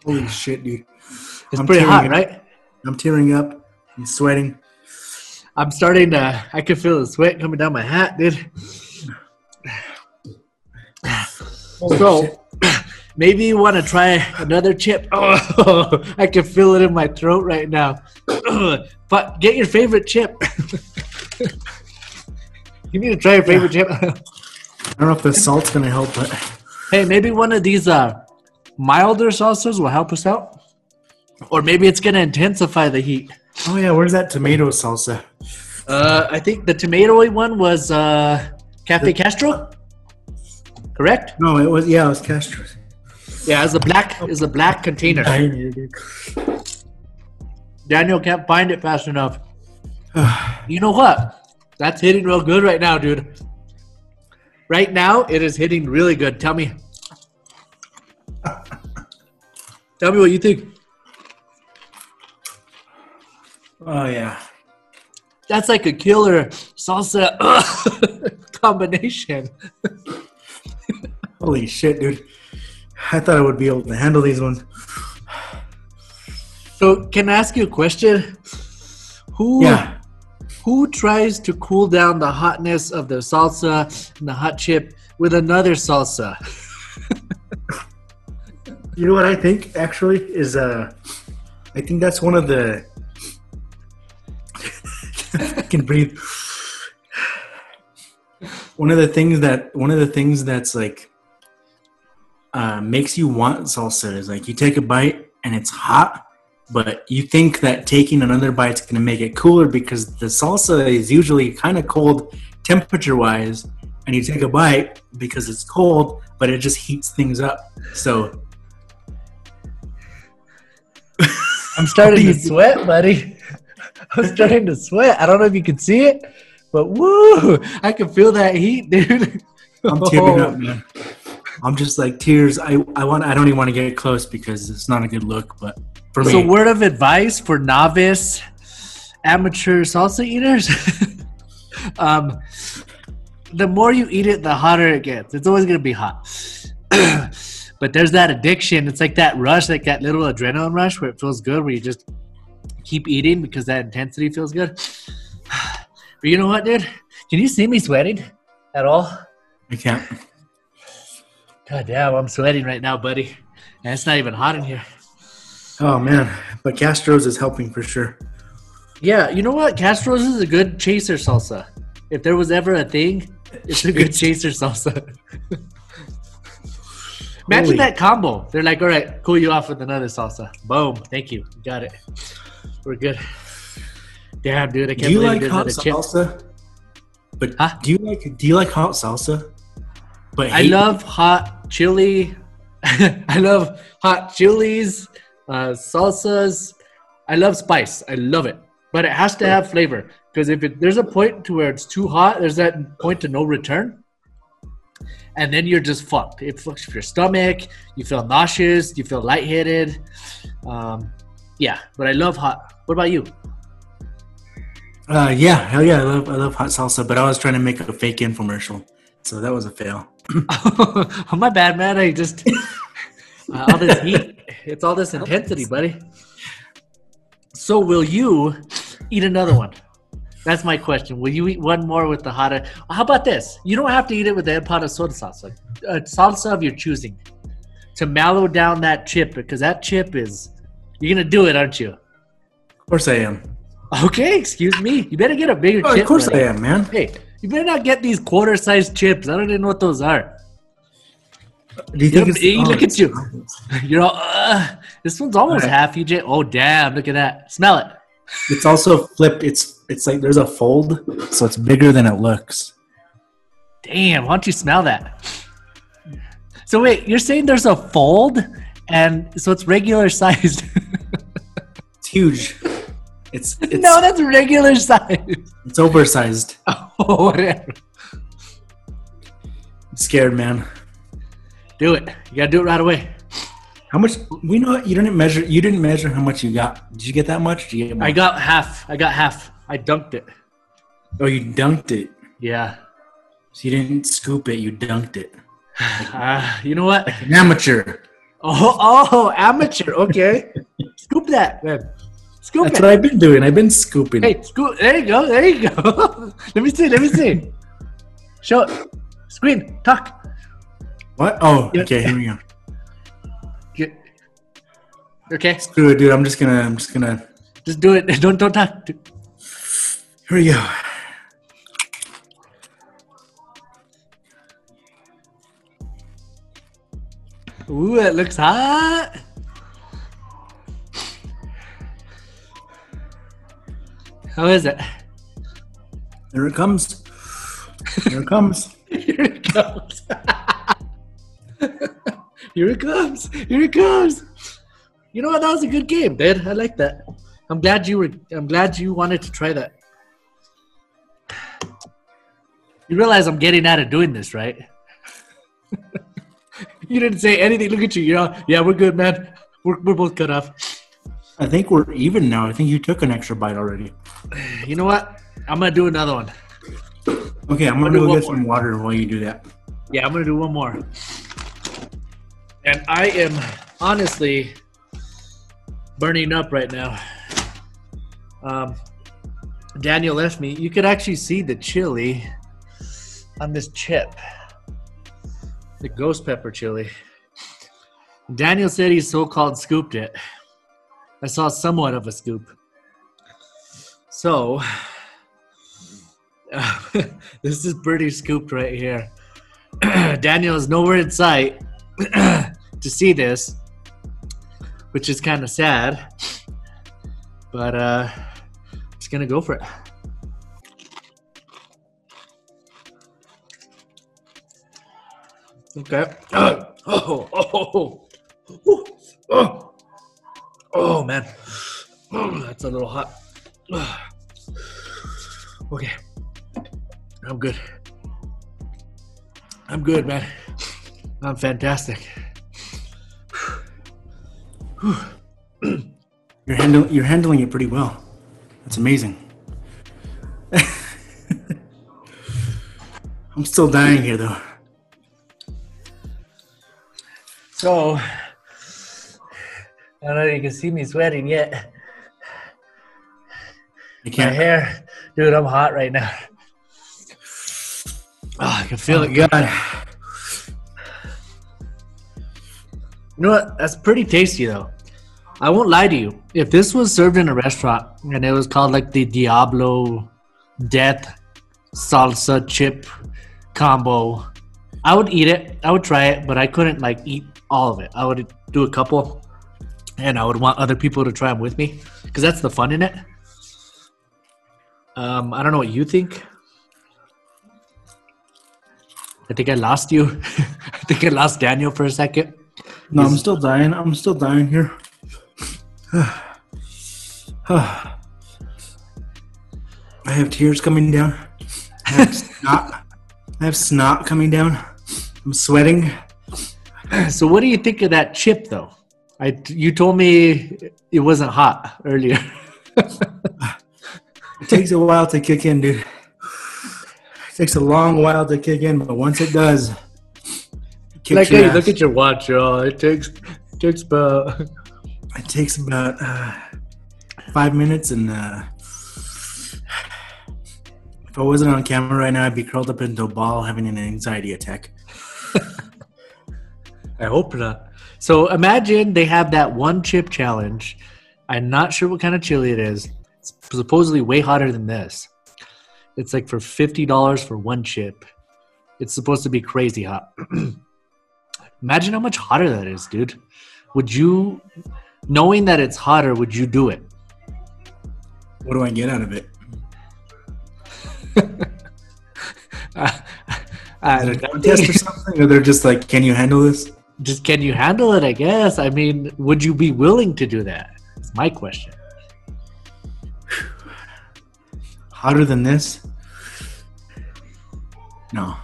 [0.04, 0.84] Holy shit, dude!
[1.50, 2.10] It's I'm pretty hot, up.
[2.10, 2.42] right?
[2.84, 3.66] I'm tearing up.
[3.96, 4.58] I'm sweating.
[5.56, 6.44] I'm starting to.
[6.52, 8.50] I can feel the sweat coming down my hat, dude.
[11.80, 12.38] Holy So shit.
[13.18, 15.06] Maybe you want to try another chip.
[15.60, 17.96] Oh, I can feel it in my throat right now.
[19.08, 20.36] but get your favorite chip.
[22.92, 23.88] you need to try your favorite chip.
[23.90, 24.14] I
[24.98, 26.30] don't know if the salt's gonna help, but
[26.90, 28.24] hey, maybe one of these uh,
[28.78, 30.60] milder salsas will help us out.
[31.50, 33.30] Or maybe it's going to intensify the heat.
[33.68, 35.22] oh yeah, where's that tomato salsa?
[35.86, 38.50] Uh, I think the tomatoey one was uh,
[38.84, 39.70] Cafe Castro.
[40.94, 41.34] Correct?
[41.38, 42.77] No, it was yeah, it was Castro's.
[43.48, 45.24] Yeah, it's a black is a black container.
[47.88, 49.40] Daniel can't find it fast enough.
[50.68, 51.56] You know what?
[51.78, 53.40] That's hitting real good right now, dude.
[54.68, 56.38] Right now, it is hitting really good.
[56.38, 56.72] Tell me.
[59.98, 60.74] Tell me what you think.
[63.80, 64.38] oh yeah.
[65.48, 67.38] That's like a killer salsa
[68.60, 69.48] combination.
[71.40, 72.26] Holy shit, dude.
[73.12, 74.64] I thought I would be able to handle these ones.
[76.76, 78.36] So, can I ask you a question?
[79.36, 79.94] Who Yeah.
[80.64, 83.86] who tries to cool down the hotness of the salsa
[84.18, 86.36] and the hot chip with another salsa?
[88.96, 90.92] You know what I think actually is uh
[91.74, 92.84] I think that's one of the
[95.34, 96.18] I can breathe.
[98.76, 101.10] One of the things that one of the things that's like
[102.54, 106.26] uh, makes you want salsa is like you take a bite and it's hot,
[106.72, 111.10] but you think that taking another bite's gonna make it cooler because the salsa is
[111.10, 112.34] usually kind of cold
[112.64, 113.66] temperature wise,
[114.06, 117.72] and you take a bite because it's cold, but it just heats things up.
[117.94, 118.42] So
[121.78, 123.36] I'm starting to sweat, buddy.
[124.12, 125.20] I'm starting to sweat.
[125.20, 126.22] I don't know if you can see it,
[126.72, 127.58] but woo!
[127.82, 129.42] I can feel that heat, dude.
[129.84, 130.84] I'm tearing up, man.
[131.62, 132.58] I'm just like tears.
[132.58, 133.24] I, I want.
[133.24, 135.58] I don't even want to get close because it's not a good look.
[135.60, 135.78] But
[136.12, 138.42] for me, So, word of advice for novice,
[139.24, 140.68] amateur salsa eaters:
[141.98, 142.38] um,
[143.52, 145.34] the more you eat it, the hotter it gets.
[145.34, 146.28] It's always gonna be hot.
[147.80, 148.88] but there's that addiction.
[148.88, 151.80] It's like that rush, like that little adrenaline rush, where it feels good, where you
[151.80, 152.08] just
[152.84, 154.80] keep eating because that intensity feels good.
[156.20, 156.82] But you know what, dude?
[157.30, 158.24] Can you see me sweating
[158.74, 159.08] at all?
[159.70, 160.02] I can't.
[161.70, 163.36] God damn, I'm sweating right now, buddy.
[163.84, 164.82] And it's not even hot in here.
[165.80, 166.28] Oh man,
[166.64, 168.18] but Castro's is helping for sure.
[169.00, 169.76] Yeah, you know what?
[169.76, 171.66] Castro's is a good chaser salsa.
[172.10, 173.28] If there was ever a thing,
[173.64, 175.14] it's a good chaser salsa.
[177.50, 178.48] Imagine Holy- that combo.
[178.50, 180.50] They're like, all right, cool you off with another salsa.
[180.64, 180.96] Boom.
[180.96, 181.44] Thank you.
[181.64, 181.92] Got it.
[182.84, 183.18] We're good.
[184.42, 184.90] Damn, dude.
[184.90, 185.94] I can't Do you believe like hot not a chip.
[185.94, 186.42] salsa?
[187.38, 187.78] But Huh?
[187.82, 189.50] do you like do you like hot salsa?
[190.34, 192.36] But I love hot chili.
[192.84, 195.08] I love hot chilies,
[195.48, 196.74] uh, salsas.
[197.28, 198.02] I love spice.
[198.08, 198.58] I love it,
[198.92, 200.10] but it has to have flavor.
[200.32, 203.28] Because if it, there's a point to where it's too hot, there's that point to
[203.28, 204.02] no return,
[205.36, 206.42] and then you're just fucked.
[206.42, 207.62] It fucks with your stomach.
[207.96, 208.96] You feel nauseous.
[208.96, 209.98] You feel lightheaded.
[210.66, 211.12] Um,
[211.58, 212.74] yeah, but I love hot.
[212.86, 213.24] What about you?
[215.08, 217.06] Uh, yeah, hell yeah, I love I love hot salsa.
[217.06, 218.84] But I was trying to make a fake infomercial,
[219.28, 220.08] so that was a fail.
[220.50, 221.98] oh, my bad, man.
[221.98, 222.48] I just
[223.52, 224.38] uh, all this heat.
[224.64, 225.96] It's all this intensity, buddy.
[227.54, 228.54] So, will you
[229.10, 229.72] eat another one?
[230.44, 231.20] That's my question.
[231.20, 232.66] Will you eat one more with the hot?
[232.90, 233.58] How about this?
[233.64, 235.54] You don't have to eat it with the empanada soda salsa.
[235.86, 237.18] A salsa of your choosing
[237.96, 240.50] to mellow down that chip because that chip is.
[241.00, 241.90] You're gonna do it, aren't you?
[241.90, 243.42] Of course I am.
[244.04, 245.06] Okay, excuse me.
[245.10, 246.02] You better get a bigger Oh, chip.
[246.02, 246.44] of course buddy.
[246.44, 246.84] I am, man.
[246.84, 249.28] Hey, you better not get these quarter-sized chips.
[249.28, 250.36] I don't even know what those are.
[251.92, 253.14] Do you think look at you.
[253.84, 256.22] You're all, uh, this one's almost half EJ.
[256.26, 256.94] Oh, damn.
[256.94, 257.52] Look at that.
[257.52, 257.86] Smell it.
[258.50, 259.42] It's also flipped.
[259.42, 261.00] It's it's like there's a fold,
[261.32, 262.74] so it's bigger than it looks.
[263.82, 265.24] Damn, why don't you smell that?
[266.66, 268.44] So wait, you're saying there's a fold,
[268.88, 270.64] and so it's regular sized?
[271.96, 272.54] It's huge.
[273.32, 275.18] It's it's no, that's regular size.
[275.66, 276.56] it's oversized.
[277.00, 277.72] Oh, whatever.
[278.92, 280.66] I'm scared, man.
[281.78, 282.08] Do it.
[282.32, 283.14] You gotta do it right away.
[283.90, 284.16] How much?
[284.42, 285.44] We know you didn't measure.
[285.44, 286.92] You didn't measure how much you got.
[286.92, 287.70] Did you get that much?
[287.70, 288.08] Did you get more?
[288.08, 288.84] I got half.
[288.90, 289.52] I got half.
[289.68, 290.26] I dunked it.
[291.20, 292.10] Oh, you dunked it.
[292.40, 292.76] Yeah.
[293.52, 294.58] So you didn't scoop it.
[294.58, 295.34] You dunked it.
[296.12, 297.06] Uh, you know what?
[297.22, 297.98] An amateur.
[298.42, 298.76] Oh,
[299.12, 299.92] oh, amateur.
[299.94, 300.52] Okay.
[300.96, 301.88] Scoop that, man.
[302.48, 302.82] Scoop That's it.
[302.82, 303.42] what I've been doing.
[303.42, 304.22] I've been scooping.
[304.22, 304.78] Hey, scoop.
[304.78, 305.26] There you go.
[305.28, 306.32] There you go.
[306.54, 306.88] let me see.
[306.88, 307.52] Let me see.
[308.40, 308.64] Show.
[309.28, 309.78] Screen.
[309.84, 310.24] Talk.
[311.16, 311.36] What?
[311.42, 311.82] Oh, Yeah.
[311.82, 312.02] okay.
[312.04, 312.38] Here we go.
[313.74, 313.92] Get.
[315.30, 315.58] Okay.
[315.58, 316.10] Screw it, dude.
[316.10, 316.58] I'm just gonna.
[316.62, 317.22] I'm just gonna.
[317.66, 318.06] Just do it.
[318.22, 318.88] Don't don't talk.
[318.88, 318.96] Here
[320.30, 320.64] we go.
[327.68, 329.18] Ooh, it looks hot.
[334.38, 334.80] How is it?
[336.32, 337.02] Here it comes.
[338.04, 338.76] Here it comes.
[338.88, 340.02] Here it comes.
[342.54, 343.32] Here it comes.
[343.32, 344.22] Here it comes.
[345.12, 345.40] You know what?
[345.40, 346.46] That was a good game, dude.
[346.46, 347.04] I like that.
[347.50, 348.10] I'm glad you were.
[348.30, 349.72] I'm glad you wanted to try that.
[352.86, 354.56] You realize I'm getting out of doing this, right?
[356.88, 357.70] you didn't say anything.
[357.70, 358.04] Look at you.
[358.04, 359.34] You're all, yeah, we're good, man.
[359.64, 360.77] We're, we're both cut off.
[361.40, 362.46] I think we're even now.
[362.46, 363.92] I think you took an extra bite already.
[364.66, 365.20] You know what?
[365.46, 366.32] I'm gonna do another one.
[367.50, 369.46] Okay, I'm I'll gonna do go get some water while you do that.
[369.92, 370.78] Yeah, I'm gonna do one more.
[372.64, 373.32] And I am
[373.80, 374.54] honestly
[375.98, 377.00] burning up right now.
[378.42, 378.74] Um,
[379.80, 380.54] Daniel left me.
[380.54, 382.28] You could actually see the chili
[383.40, 384.12] on this chip,
[385.80, 386.90] the ghost pepper chili.
[388.34, 390.14] Daniel said he so-called scooped it.
[391.22, 392.48] I saw somewhat of a scoop.
[394.10, 394.60] So,
[397.42, 399.10] this is pretty scooped right here.
[400.20, 401.60] Daniel is nowhere in sight
[401.98, 403.56] to see this,
[404.92, 406.12] which is kind of sad.
[407.52, 408.08] But uh,
[408.72, 409.62] I'm just gonna go for it.
[415.76, 416.04] Okay.
[416.90, 418.08] Oh, oh,
[418.48, 418.84] oh,
[419.30, 419.67] oh,
[420.74, 421.24] oh, man,
[422.10, 423.12] that's a little hot.
[425.70, 425.90] Okay,
[427.28, 427.56] I'm good.
[429.68, 430.26] I'm good, man.
[431.20, 432.08] I'm fantastic.
[436.48, 436.88] You're handling.
[436.90, 438.02] You're handling it pretty well.
[438.64, 439.16] That's amazing.
[443.36, 444.36] I'm still dying here, though.
[447.52, 447.98] So,
[450.02, 451.52] I don't know if you can see me sweating yet.
[451.54, 451.64] I
[454.04, 454.34] My can't.
[454.34, 454.86] hair,
[455.16, 456.10] dude, I'm hot right now.
[458.40, 459.14] Oh, I can feel Oh, it.
[459.14, 459.50] God.
[463.16, 463.58] You know what?
[463.58, 464.70] That's pretty tasty, though.
[465.40, 466.22] I won't lie to you.
[466.34, 470.08] If this was served in a restaurant and it was called like the Diablo
[470.68, 471.20] Death
[471.74, 472.86] Salsa Chip
[473.54, 474.24] Combo,
[474.84, 475.58] I would eat it.
[475.64, 477.90] I would try it, but I couldn't like eat all of it.
[477.94, 479.20] I would do a couple,
[479.98, 482.72] and I would want other people to try them with me because that's the fun
[482.72, 482.94] in it.
[484.96, 486.24] Um, I don't know what you think.
[489.30, 490.04] I think I lost you.
[490.38, 492.34] I think I lost Daniel for a second.
[492.90, 493.74] No, I'm still dying.
[493.74, 494.72] I'm still dying here.
[497.50, 497.96] I
[500.06, 501.14] have tears coming down.
[501.86, 502.84] I have snot.
[503.40, 504.58] I have snot coming down.
[505.24, 505.90] I'm sweating.
[507.10, 508.77] So, what do you think of that chip, though?
[509.20, 510.58] I you told me
[510.92, 512.18] it wasn't hot earlier.
[514.40, 515.80] It takes a while to kick in, dude.
[515.80, 515.86] It
[517.34, 519.76] takes a long while to kick in, but once it does, it
[521.02, 521.54] kicks like, hey, ass.
[521.54, 522.60] look at your watch, y'all.
[522.60, 524.40] It takes it takes about
[525.16, 526.32] It takes about uh,
[527.32, 528.42] five minutes, and uh,
[531.08, 533.66] if I wasn't on camera right now, I'd be curled up into a ball having
[533.66, 534.70] an anxiety attack.
[537.00, 537.67] I hope not.
[537.98, 540.78] So imagine they have that one chip challenge.
[541.28, 542.88] I'm not sure what kind of chili it is.
[543.18, 545.08] It's supposedly way hotter than this.
[545.96, 548.04] It's like for fifty dollars for one chip.
[548.78, 550.12] It's supposed to be crazy hot.
[551.62, 553.18] imagine how much hotter that is, dude.
[553.74, 554.40] Would you,
[555.08, 556.82] knowing that it's hotter, would you do it?
[558.44, 559.28] What do I get out of it?
[562.76, 562.88] Uh,
[564.02, 565.20] Is it a contest or something?
[565.20, 566.70] Or they're just like, can you handle this?
[567.02, 568.02] Just can you handle it?
[568.02, 568.58] I guess.
[568.58, 570.80] I mean, would you be willing to do that?
[570.96, 571.72] It's my question.
[574.92, 575.86] Hotter than this?
[578.12, 578.36] No.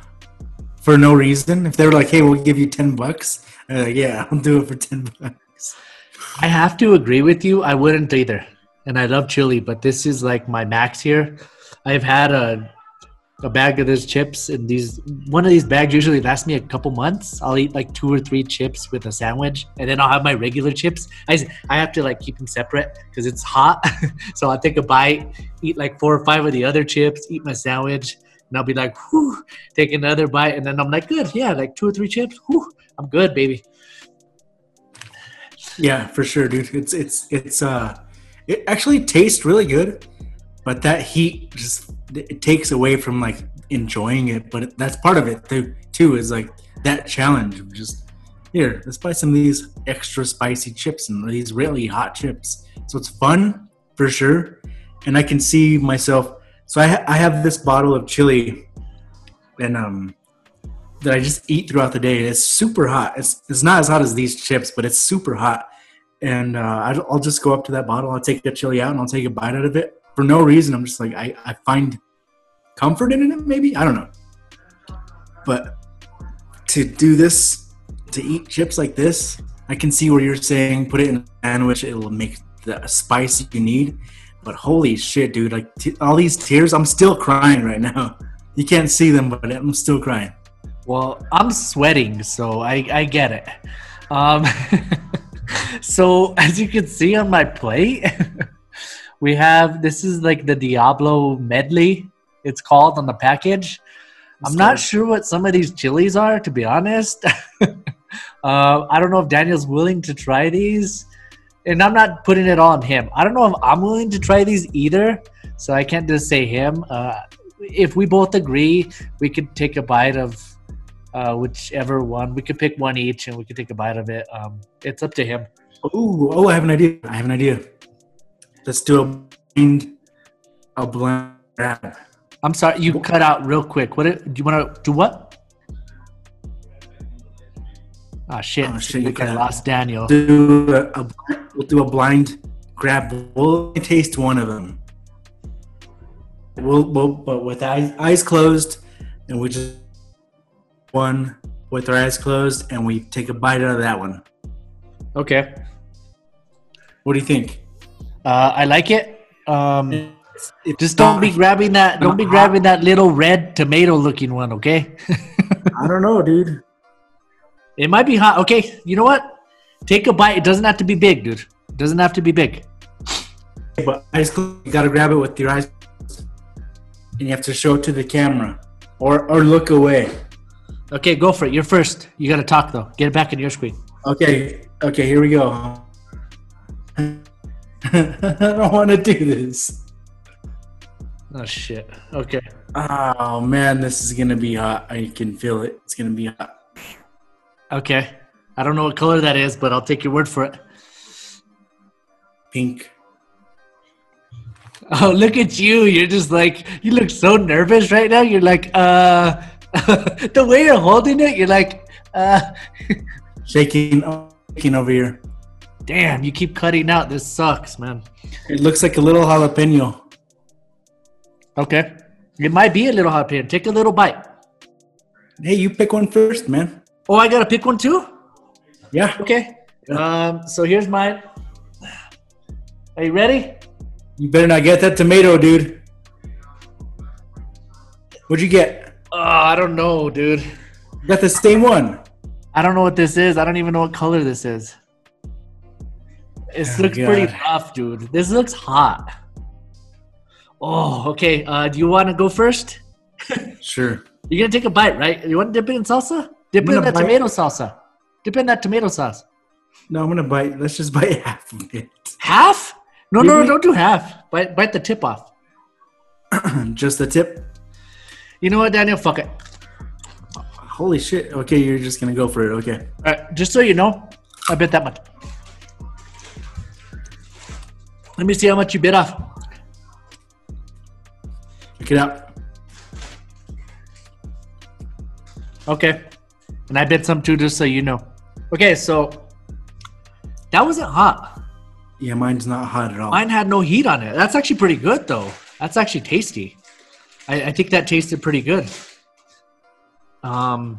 [0.81, 1.67] For no reason.
[1.67, 4.69] If they were like, hey, we'll give you 10 bucks, I'm yeah, I'll do it
[4.69, 5.77] for 10 bucks.
[6.41, 7.63] I have to agree with you.
[7.63, 8.47] I wouldn't either.
[8.87, 11.39] And I love chili, but this is like my max here.
[11.87, 12.71] I've had a
[13.43, 16.61] a bag of these chips and these one of these bags usually lasts me a
[16.61, 17.43] couple months.
[17.43, 20.35] I'll eat like two or three chips with a sandwich and then I'll have my
[20.35, 21.09] regular chips.
[21.29, 23.85] I, I have to like keep them separate because it's hot.
[24.37, 27.45] so I'll take a bite, eat like four or five of the other chips, eat
[27.45, 28.19] my sandwich,
[28.49, 31.75] and I'll be like, whew, take another bite, and then I'm like, good, yeah, like
[31.75, 33.65] two or three chips, whew, I'm good, baby.
[35.77, 36.73] Yeah, for sure, dude.
[36.73, 37.99] It's it's it's uh
[38.47, 40.07] it actually tastes really good,
[40.65, 43.39] but that heat just it takes away from like
[43.71, 44.51] enjoying it.
[44.51, 45.75] But that's part of it too.
[45.93, 46.51] Too is like
[46.85, 48.11] that challenge of just
[48.53, 48.83] here.
[48.85, 52.67] Let's buy some of these extra spicy chips and these really hot chips.
[52.87, 54.61] So it's fun for sure,
[55.07, 56.37] and I can see myself.
[56.67, 58.69] So I ha- I have this bottle of chili,
[59.61, 60.15] and um
[61.03, 62.25] that I just eat throughout the day.
[62.25, 63.19] It's super hot.
[63.19, 65.69] It's it's not as hot as these chips, but it's super hot.
[66.23, 68.11] And uh, I'll just go up to that bottle.
[68.11, 70.43] I'll take the chili out and I'll take a bite out of it for no
[70.43, 70.75] reason.
[70.75, 71.99] I'm just like I I find
[72.77, 73.47] comfort in it.
[73.47, 74.09] Maybe I don't know.
[75.47, 75.77] But
[76.69, 77.73] to do this,
[78.13, 81.25] to eat chips like this, I can see where you're saying put it in a
[81.43, 81.85] sandwich.
[81.85, 83.99] It will make the spice you need.
[84.43, 85.53] But holy shit, dude!
[85.53, 88.19] Like t- all these tears, I'm still crying right now.
[88.57, 90.33] You can't see them, but I'm still crying.
[90.87, 93.49] Well, I'm sweating, so I, I get it.
[94.11, 94.45] Um,
[95.81, 98.05] so as you can see on my plate,
[99.25, 102.07] we have this is like the Diablo medley.
[102.45, 103.81] It's called on the package.
[104.45, 107.25] I'm not sure what some of these chilies are, to be honest.
[107.63, 111.07] uh, I don't know if Daniel's willing to try these,
[111.65, 113.09] and I'm not putting it on him.
[113.15, 115.23] I don't know if I'm willing to try these either,
[115.57, 116.85] so I can't just say him.
[116.91, 117.21] Uh,
[117.61, 120.37] if we both agree, we could take a bite of
[121.15, 122.35] uh, whichever one.
[122.35, 124.27] We could pick one each, and we could take a bite of it.
[124.31, 125.47] Um, it's up to him.
[125.83, 126.49] Oh, oh!
[126.49, 126.99] I have an idea.
[127.05, 127.61] I have an idea.
[128.67, 129.05] Let's do a
[129.55, 129.97] blind,
[130.77, 131.97] a blind grab.
[132.43, 133.97] I'm sorry, you cut out real quick.
[133.97, 134.93] What do you want to do?
[134.93, 135.37] What?
[138.29, 138.69] Ah shit!
[138.71, 139.37] Oh, shit, you I cut out.
[139.37, 140.07] lost Daniel.
[140.07, 141.09] Do a, a,
[141.55, 142.39] we'll do a blind
[142.75, 143.13] grab.
[143.35, 144.79] We'll taste one of them.
[146.57, 148.79] We'll, we'll but with eyes, eyes closed,
[149.29, 149.77] and we just
[150.93, 151.37] one
[151.71, 154.23] with our eyes closed, and we take a bite out of that one.
[155.17, 155.55] Okay,
[157.03, 157.64] What do you think?
[158.25, 159.21] Uh, I like it.
[159.47, 159.93] Um,
[160.65, 162.01] It's just don't be grabbing that.
[162.01, 164.53] Don't be grabbing that little red tomato-looking one.
[164.55, 164.97] Okay.
[165.81, 166.63] I don't know, dude.
[167.77, 168.39] it might be hot.
[168.39, 169.23] Okay, you know what?
[169.87, 170.37] Take a bite.
[170.39, 171.41] It doesn't have to be big, dude.
[171.69, 172.65] It doesn't have to be big.
[173.85, 174.67] But eyes closed.
[174.67, 175.71] You gotta grab it with your eyes,
[177.19, 178.59] and you have to show it to the camera,
[178.99, 180.11] or or look away.
[180.93, 181.53] Okay, go for it.
[181.55, 182.09] You're first.
[182.19, 182.91] You got to talk though.
[182.97, 183.77] Get it back in your screen.
[184.07, 185.81] Okay, okay, here we go.
[187.93, 189.85] I don't want to do this.
[191.35, 191.89] Oh shit.
[192.13, 192.41] Okay.
[192.75, 194.87] Oh man, this is gonna be hot.
[194.91, 195.81] I can feel it.
[195.85, 196.61] It's gonna be hot.
[197.73, 198.17] Okay.
[198.57, 200.59] I don't know what color that is, but I'll take your word for it.
[202.53, 202.91] Pink.
[205.01, 205.85] Oh, look at you.
[205.85, 208.21] You're just like, you look so nervous right now.
[208.21, 212.41] You're like, uh, the way you're holding it, you're like, uh,
[213.45, 214.03] Shaking,
[214.55, 215.21] shaking over here.
[215.85, 217.09] Damn, you keep cutting out.
[217.09, 218.03] This sucks, man.
[218.49, 220.01] It looks like a little jalapeno.
[221.57, 221.97] Okay.
[222.39, 223.43] It might be a little hot here.
[223.43, 224.25] Take a little bite.
[225.41, 226.83] Hey, you pick one first, man.
[227.09, 228.07] Oh, I got to pick one too?
[228.93, 229.17] Yeah.
[229.21, 229.59] Okay.
[229.91, 231.23] Um, so here's mine.
[232.97, 233.55] Are you ready?
[234.19, 235.83] You better not get that tomato, dude.
[238.29, 238.97] What'd you get?
[239.13, 240.41] Oh, I don't know, dude.
[240.41, 242.01] You got the same one.
[242.55, 243.37] I don't know what this is.
[243.37, 244.77] I don't even know what color this is.
[246.57, 247.41] This Oh, looks pretty God.
[247.47, 248.13] rough, dude.
[248.13, 249.11] This looks hot.
[250.61, 251.45] Oh, okay.
[251.45, 252.81] Uh, do you want to go first?
[253.61, 254.05] Sure.
[254.29, 255.25] You're gonna take a bite, right?
[255.27, 256.29] You want to dip it in salsa?
[256.53, 257.77] Dip it in that bite- tomato salsa.
[258.23, 259.25] Dip in that tomato sauce.
[259.89, 260.59] No, I'm gonna bite.
[260.61, 261.89] Let's just bite half of it.
[262.19, 262.75] Half?
[263.11, 263.49] No, no, no, Really?
[263.49, 264.31] don't do half.
[264.31, 265.33] Bite, bite the tip off.
[266.75, 267.43] just the tip.
[268.41, 268.97] You know what, Daniel?
[268.99, 269.29] Fuck it.
[270.37, 271.33] Holy shit.
[271.33, 272.55] Okay, you're just gonna go for it.
[272.59, 272.87] Okay.
[273.07, 274.09] All right, just so you know,
[274.51, 274.99] I bit that much.
[278.17, 279.21] Let me see how much you bit off.
[281.79, 282.31] Check it out.
[285.67, 286.03] Okay.
[286.69, 288.01] And I bit some too, just so you know.
[288.53, 289.11] Okay, so
[290.51, 291.43] that wasn't hot.
[292.01, 293.11] Yeah, mine's not hot at all.
[293.11, 294.15] Mine had no heat on it.
[294.15, 295.31] That's actually pretty good, though.
[295.59, 296.57] That's actually tasty.
[297.29, 298.69] I, I think that tasted pretty good.
[300.23, 300.79] Um,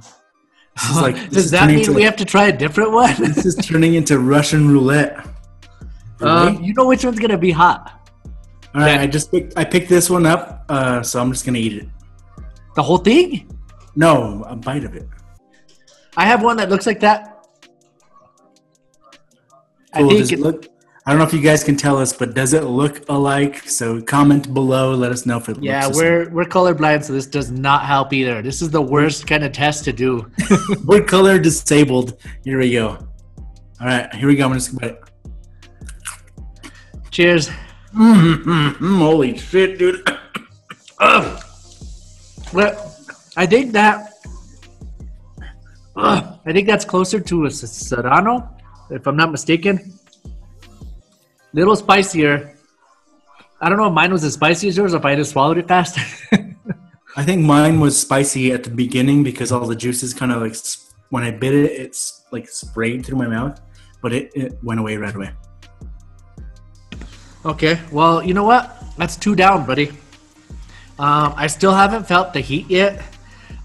[0.96, 3.14] like does that mean we like- have to try a different one?
[3.20, 5.26] this is turning into Russian roulette.
[6.22, 8.10] Um, you know which one's gonna be hot?
[8.74, 11.60] All right, I just picked, I picked this one up, uh, so I'm just gonna
[11.60, 11.88] eat it.
[12.76, 13.50] The whole thing?
[13.96, 15.08] No, a bite of it.
[16.18, 17.48] I have one that looks like that.
[19.94, 20.68] I think it look?
[21.08, 23.70] I don't know if you guys can tell us, but does it look alike?
[23.70, 24.94] So comment below.
[24.96, 28.42] Let us know if it yeah, we're we're colorblind, so this does not help either.
[28.42, 30.30] This is the worst kind of test to do.
[30.86, 32.20] we're color disabled.
[32.44, 32.98] Here we go.
[33.80, 34.48] All right, here we go.
[34.48, 34.98] I'm just gonna.
[37.16, 37.50] Cheers.
[37.96, 38.98] Mm-hmm.
[39.00, 40.04] Holy shit, dude!
[42.54, 42.96] Well,
[43.36, 44.14] I think that
[45.96, 46.40] Ugh.
[46.46, 48.50] I think that's closer to a serrano,
[48.90, 49.94] if I'm not mistaken.
[51.54, 52.54] Little spicier.
[53.62, 55.58] I don't know if mine was as spicy as yours, or if I just swallowed
[55.58, 55.98] it fast.
[57.16, 60.56] I think mine was spicy at the beginning because all the juices kind of like
[61.10, 63.62] when I bit it, it's like sprayed through my mouth,
[64.02, 65.32] but it, it went away right away.
[67.46, 68.84] Okay, well, you know what?
[68.98, 69.90] That's two down, buddy.
[70.98, 73.02] Um, I still haven't felt the heat yet,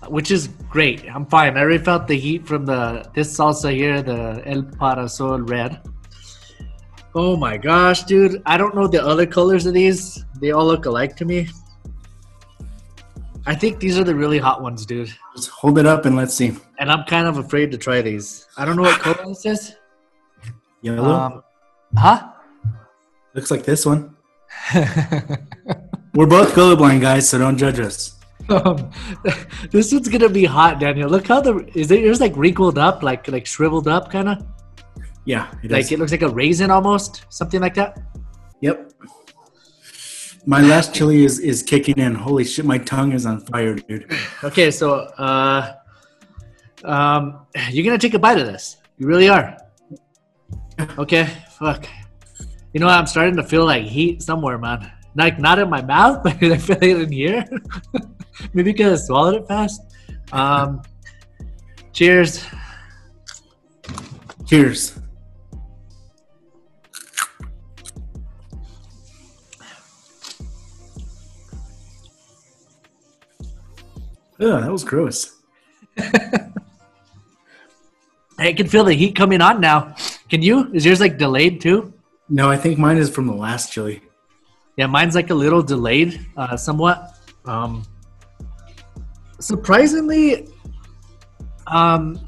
[0.09, 1.05] which is great.
[1.09, 1.57] I'm fine.
[1.57, 5.81] I already felt the heat from the this salsa here, the El Parasol Red.
[7.15, 8.43] Oh my gosh, dude!
[8.47, 10.25] I don't know the other colors of these.
[10.41, 11.49] They all look alike to me.
[13.47, 15.13] I think these are the really hot ones, dude.
[15.35, 16.53] Just hold it up and let's see.
[16.79, 18.47] And I'm kind of afraid to try these.
[18.57, 19.75] I don't know what color this is.
[20.83, 21.43] Yellow Um,
[21.97, 22.31] huh?
[23.35, 24.17] Looks like this one.
[26.15, 28.17] We're both colorblind, guys, so don't judge us.
[28.49, 28.91] Um,
[29.71, 31.09] this one's gonna be hot, Daniel.
[31.09, 32.01] Look how the is it?
[32.01, 34.45] Yours like wrinkled up, like like shriveled up, kind of.
[35.25, 35.93] Yeah, it Like is.
[35.93, 38.01] it looks like a raisin almost, something like that.
[38.61, 38.93] Yep.
[40.47, 42.15] My last chili is is kicking in.
[42.15, 44.11] Holy shit, my tongue is on fire, dude.
[44.43, 45.75] Okay, so uh,
[46.83, 48.79] um, you're gonna take a bite of this.
[48.99, 49.57] You really are.
[50.99, 51.29] Okay,
[51.59, 51.87] fuck.
[52.73, 52.89] You know?
[52.89, 54.91] I'm starting to feel like heat somewhere, man.
[55.15, 57.45] Like not in my mouth, but I feel it in here.
[58.55, 59.81] Maybe because I swallowed it fast.
[60.33, 60.83] Um,
[61.93, 62.45] cheers.
[64.47, 65.01] Cheers.
[74.41, 75.37] Ugh, that was gross.
[78.39, 79.95] I can feel the heat coming on now.
[80.31, 80.73] Can you?
[80.73, 81.93] Is yours like delayed too?
[82.33, 84.03] No, I think mine is from the last chili.
[84.77, 87.19] Yeah, mine's like a little delayed, uh, somewhat.
[87.45, 87.83] Um,
[89.41, 90.47] surprisingly,
[91.67, 92.21] um,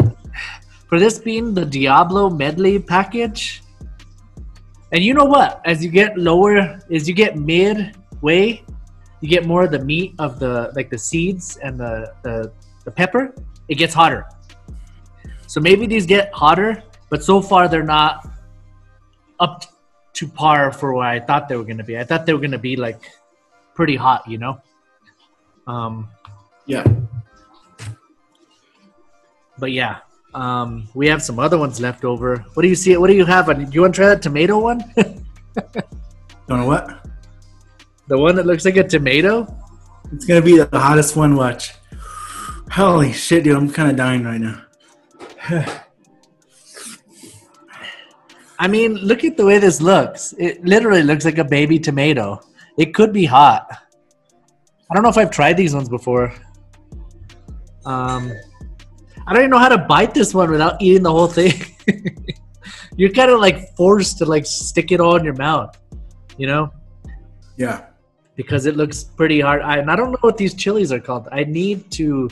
[0.88, 3.62] for this being the Diablo medley package,
[4.90, 5.62] and you know what?
[5.64, 8.64] As you get lower, as you get midway,
[9.20, 12.52] you get more of the meat of the like the seeds and the the,
[12.84, 13.34] the pepper.
[13.68, 14.26] It gets hotter.
[15.46, 18.28] So maybe these get hotter, but so far they're not
[19.38, 19.71] up
[20.14, 21.98] to par for what I thought they were going to be.
[21.98, 23.00] I thought they were going to be like
[23.74, 24.60] pretty hot, you know.
[25.66, 26.08] Um,
[26.66, 26.84] Yeah.
[29.58, 29.98] but yeah,
[30.34, 32.36] um, we have some other ones left over.
[32.54, 32.96] What do you see?
[32.96, 33.46] What do you have?
[33.46, 34.80] Do you want to try that tomato one?
[36.48, 36.98] Don't know what?
[38.08, 39.46] the one that looks like a tomato?
[40.12, 41.36] It's gonna be the hottest one.
[41.36, 41.72] Watch.
[42.70, 43.56] Holy shit, dude!
[43.56, 44.62] I'm kind of dying right now.
[48.62, 50.34] I mean, look at the way this looks.
[50.38, 52.40] It literally looks like a baby tomato.
[52.78, 53.66] It could be hot.
[54.88, 56.32] I don't know if I've tried these ones before.
[57.84, 58.32] Um,
[59.26, 61.54] I don't even know how to bite this one without eating the whole thing.
[62.96, 65.76] You're kind of like forced to like stick it all in your mouth,
[66.36, 66.70] you know,
[67.56, 67.86] Yeah.
[68.36, 69.62] because it looks pretty hard.
[69.62, 71.26] I, and I don't know what these chilies are called.
[71.32, 72.30] I need to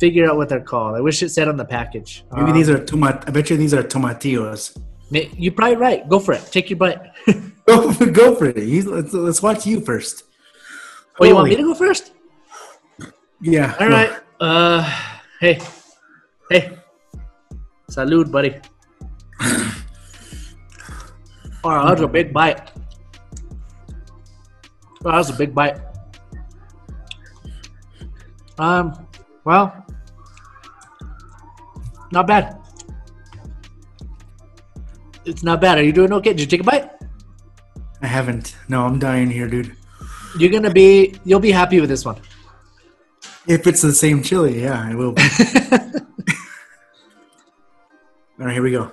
[0.00, 0.96] figure out what they're called.
[0.96, 2.24] I wish it said on the package.
[2.34, 3.24] Maybe Um, these are tomat.
[3.28, 4.76] I bet you these are tomatillos.
[5.10, 6.08] You're probably right.
[6.08, 6.46] Go for it.
[6.50, 6.98] Take your bite.
[7.66, 8.58] Go, go for it.
[8.58, 10.22] You- Let's, let's watch you first.
[11.18, 12.12] Oh, you want me to go first?
[13.40, 13.74] Yeah.
[13.80, 14.10] All right.
[14.10, 14.20] right.
[14.38, 14.82] Uh,
[15.40, 15.58] hey,
[16.50, 16.76] hey,
[17.88, 18.54] salute, buddy.
[19.40, 19.72] oh,
[21.64, 22.70] that was a big bite.
[25.04, 25.80] Oh, that was a big bite.
[28.58, 29.08] Um,
[29.44, 29.84] well,
[32.12, 32.58] not bad.
[35.26, 35.78] It's not bad.
[35.78, 36.30] Are you doing okay?
[36.30, 36.88] Did you take a bite?
[38.00, 38.54] I haven't.
[38.68, 39.76] No, I'm dying here, dude.
[40.38, 41.16] You're gonna be.
[41.24, 42.20] You'll be happy with this one.
[43.48, 45.22] If it's the same chili, yeah, I will be.
[48.38, 48.92] All right, here we go.